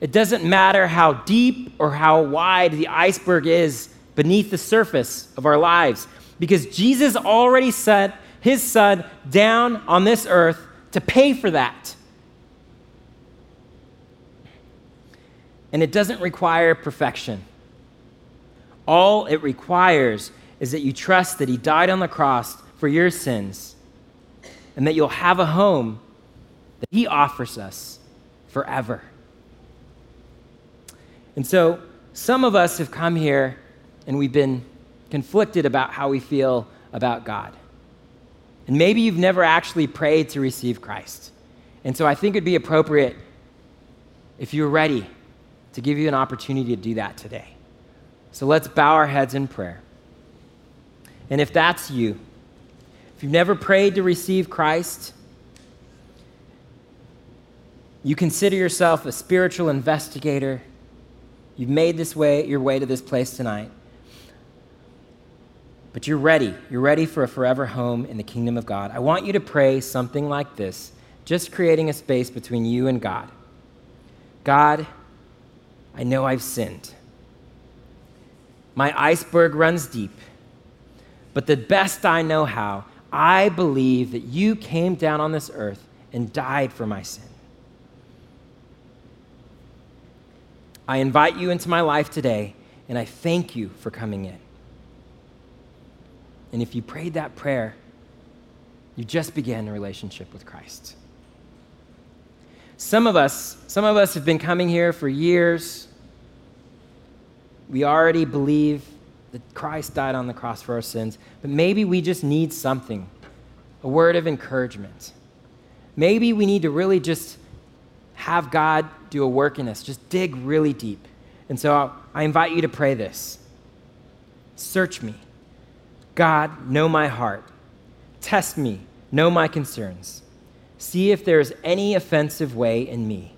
It 0.00 0.12
doesn't 0.12 0.44
matter 0.44 0.86
how 0.86 1.12
deep 1.12 1.74
or 1.78 1.90
how 1.90 2.22
wide 2.22 2.72
the 2.72 2.88
iceberg 2.88 3.46
is 3.46 3.88
beneath 4.14 4.50
the 4.50 4.58
surface 4.58 5.32
of 5.36 5.46
our 5.46 5.56
lives 5.56 6.06
because 6.38 6.66
Jesus 6.66 7.16
already 7.16 7.70
sent 7.70 8.14
his 8.40 8.62
son 8.62 9.04
down 9.30 9.76
on 9.88 10.04
this 10.04 10.26
earth 10.28 10.60
to 10.92 11.00
pay 11.00 11.32
for 11.32 11.50
that. 11.50 11.94
And 15.74 15.82
it 15.82 15.90
doesn't 15.90 16.20
require 16.20 16.76
perfection. 16.76 17.44
All 18.86 19.26
it 19.26 19.42
requires 19.42 20.30
is 20.60 20.70
that 20.70 20.82
you 20.82 20.92
trust 20.92 21.40
that 21.40 21.48
He 21.48 21.56
died 21.56 21.90
on 21.90 21.98
the 21.98 22.06
cross 22.06 22.56
for 22.78 22.86
your 22.86 23.10
sins 23.10 23.74
and 24.76 24.86
that 24.86 24.94
you'll 24.94 25.08
have 25.08 25.40
a 25.40 25.46
home 25.46 25.98
that 26.78 26.86
He 26.92 27.08
offers 27.08 27.58
us 27.58 27.98
forever. 28.46 29.02
And 31.34 31.44
so, 31.44 31.82
some 32.12 32.44
of 32.44 32.54
us 32.54 32.78
have 32.78 32.92
come 32.92 33.16
here 33.16 33.58
and 34.06 34.16
we've 34.16 34.30
been 34.30 34.64
conflicted 35.10 35.66
about 35.66 35.90
how 35.90 36.08
we 36.08 36.20
feel 36.20 36.68
about 36.92 37.24
God. 37.24 37.52
And 38.68 38.78
maybe 38.78 39.00
you've 39.00 39.18
never 39.18 39.42
actually 39.42 39.88
prayed 39.88 40.28
to 40.30 40.40
receive 40.40 40.80
Christ. 40.80 41.32
And 41.82 41.96
so 41.96 42.06
I 42.06 42.14
think 42.14 42.36
it'd 42.36 42.44
be 42.44 42.54
appropriate 42.54 43.16
if 44.38 44.54
you're 44.54 44.68
ready 44.68 45.08
to 45.74 45.80
give 45.80 45.98
you 45.98 46.08
an 46.08 46.14
opportunity 46.14 46.74
to 46.74 46.80
do 46.80 46.94
that 46.94 47.16
today. 47.16 47.48
So 48.32 48.46
let's 48.46 48.66
bow 48.66 48.94
our 48.94 49.06
heads 49.06 49.34
in 49.34 49.46
prayer. 49.46 49.80
And 51.30 51.40
if 51.40 51.52
that's 51.52 51.90
you, 51.90 52.18
if 53.16 53.22
you've 53.22 53.32
never 53.32 53.54
prayed 53.54 53.94
to 53.94 54.02
receive 54.02 54.50
Christ, 54.50 55.12
you 58.02 58.16
consider 58.16 58.56
yourself 58.56 59.06
a 59.06 59.12
spiritual 59.12 59.68
investigator. 59.68 60.62
You've 61.56 61.70
made 61.70 61.96
this 61.96 62.14
way 62.14 62.46
your 62.46 62.60
way 62.60 62.78
to 62.78 62.86
this 62.86 63.00
place 63.00 63.36
tonight. 63.36 63.70
But 65.92 66.08
you're 66.08 66.18
ready. 66.18 66.54
You're 66.70 66.80
ready 66.80 67.06
for 67.06 67.22
a 67.22 67.28
forever 67.28 67.66
home 67.66 68.04
in 68.04 68.16
the 68.16 68.24
kingdom 68.24 68.58
of 68.58 68.66
God. 68.66 68.90
I 68.90 68.98
want 68.98 69.24
you 69.24 69.32
to 69.32 69.40
pray 69.40 69.80
something 69.80 70.28
like 70.28 70.56
this, 70.56 70.90
just 71.24 71.52
creating 71.52 71.88
a 71.88 71.92
space 71.92 72.30
between 72.30 72.64
you 72.64 72.88
and 72.88 73.00
God. 73.00 73.30
God, 74.42 74.86
I 75.96 76.02
know 76.02 76.24
I've 76.24 76.42
sinned. 76.42 76.92
My 78.74 78.92
iceberg 79.00 79.54
runs 79.54 79.86
deep. 79.86 80.10
But 81.32 81.46
the 81.46 81.56
best 81.56 82.04
I 82.04 82.22
know 82.22 82.44
how, 82.44 82.84
I 83.12 83.48
believe 83.48 84.12
that 84.12 84.22
you 84.22 84.56
came 84.56 84.94
down 84.94 85.20
on 85.20 85.32
this 85.32 85.50
earth 85.52 85.84
and 86.12 86.32
died 86.32 86.72
for 86.72 86.86
my 86.86 87.02
sin. 87.02 87.24
I 90.86 90.98
invite 90.98 91.36
you 91.36 91.50
into 91.50 91.68
my 91.68 91.80
life 91.80 92.10
today, 92.10 92.54
and 92.88 92.98
I 92.98 93.04
thank 93.04 93.56
you 93.56 93.70
for 93.80 93.90
coming 93.90 94.26
in. 94.26 94.38
And 96.52 96.62
if 96.62 96.74
you 96.74 96.82
prayed 96.82 97.14
that 97.14 97.34
prayer, 97.34 97.74
you 98.94 99.04
just 99.04 99.34
began 99.34 99.66
a 99.66 99.72
relationship 99.72 100.32
with 100.32 100.46
Christ. 100.46 100.94
Some 102.76 103.06
of 103.06 103.16
us, 103.16 103.56
some 103.66 103.84
of 103.84 103.96
us 103.96 104.14
have 104.14 104.24
been 104.24 104.38
coming 104.38 104.68
here 104.68 104.92
for 104.92 105.08
years. 105.08 105.88
We 107.68 107.84
already 107.84 108.24
believe 108.24 108.84
that 109.32 109.42
Christ 109.54 109.94
died 109.94 110.14
on 110.14 110.26
the 110.26 110.34
cross 110.34 110.62
for 110.62 110.74
our 110.74 110.82
sins, 110.82 111.18
but 111.40 111.50
maybe 111.50 111.84
we 111.84 112.00
just 112.00 112.22
need 112.22 112.52
something, 112.52 113.08
a 113.82 113.88
word 113.88 114.16
of 114.16 114.26
encouragement. 114.26 115.12
Maybe 115.96 116.32
we 116.32 116.46
need 116.46 116.62
to 116.62 116.70
really 116.70 117.00
just 117.00 117.38
have 118.14 118.50
God 118.50 118.88
do 119.10 119.22
a 119.22 119.28
work 119.28 119.58
in 119.58 119.68
us, 119.68 119.82
just 119.82 120.08
dig 120.08 120.36
really 120.36 120.72
deep. 120.72 121.06
And 121.48 121.58
so 121.58 121.92
I 122.14 122.22
invite 122.22 122.52
you 122.52 122.62
to 122.62 122.68
pray 122.68 122.94
this 122.94 123.38
Search 124.56 125.02
me. 125.02 125.14
God, 126.14 126.70
know 126.70 126.88
my 126.88 127.08
heart. 127.08 127.44
Test 128.20 128.56
me. 128.56 128.80
Know 129.10 129.30
my 129.30 129.48
concerns. 129.48 130.22
See 130.84 131.12
if 131.12 131.24
there 131.24 131.40
is 131.40 131.54
any 131.64 131.94
offensive 131.94 132.54
way 132.54 132.86
in 132.86 133.08
me. 133.08 133.32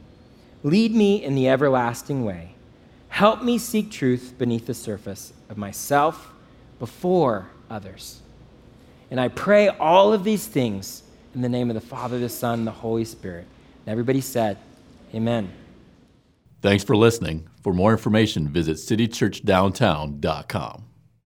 Lead 0.64 0.92
me 0.92 1.22
in 1.22 1.36
the 1.36 1.48
everlasting 1.48 2.24
way. 2.24 2.56
Help 3.08 3.44
me 3.44 3.56
seek 3.56 3.88
truth 3.88 4.34
beneath 4.36 4.66
the 4.66 4.74
surface 4.74 5.32
of 5.48 5.56
myself 5.56 6.32
before 6.80 7.46
others. 7.70 8.20
And 9.12 9.20
I 9.20 9.28
pray 9.28 9.68
all 9.68 10.12
of 10.12 10.24
these 10.24 10.48
things 10.48 11.04
in 11.36 11.40
the 11.40 11.48
name 11.48 11.70
of 11.70 11.74
the 11.74 11.80
Father, 11.80 12.18
the 12.18 12.28
Son, 12.28 12.64
the 12.64 12.72
Holy 12.72 13.04
Spirit. 13.04 13.46
And 13.86 13.92
everybody 13.92 14.20
said, 14.20 14.58
Amen. 15.14 15.52
Thanks 16.62 16.82
for 16.82 16.96
listening. 16.96 17.46
For 17.62 17.72
more 17.72 17.92
information, 17.92 18.48
visit 18.48 18.78
citychurchdowntown.com. 18.78 20.84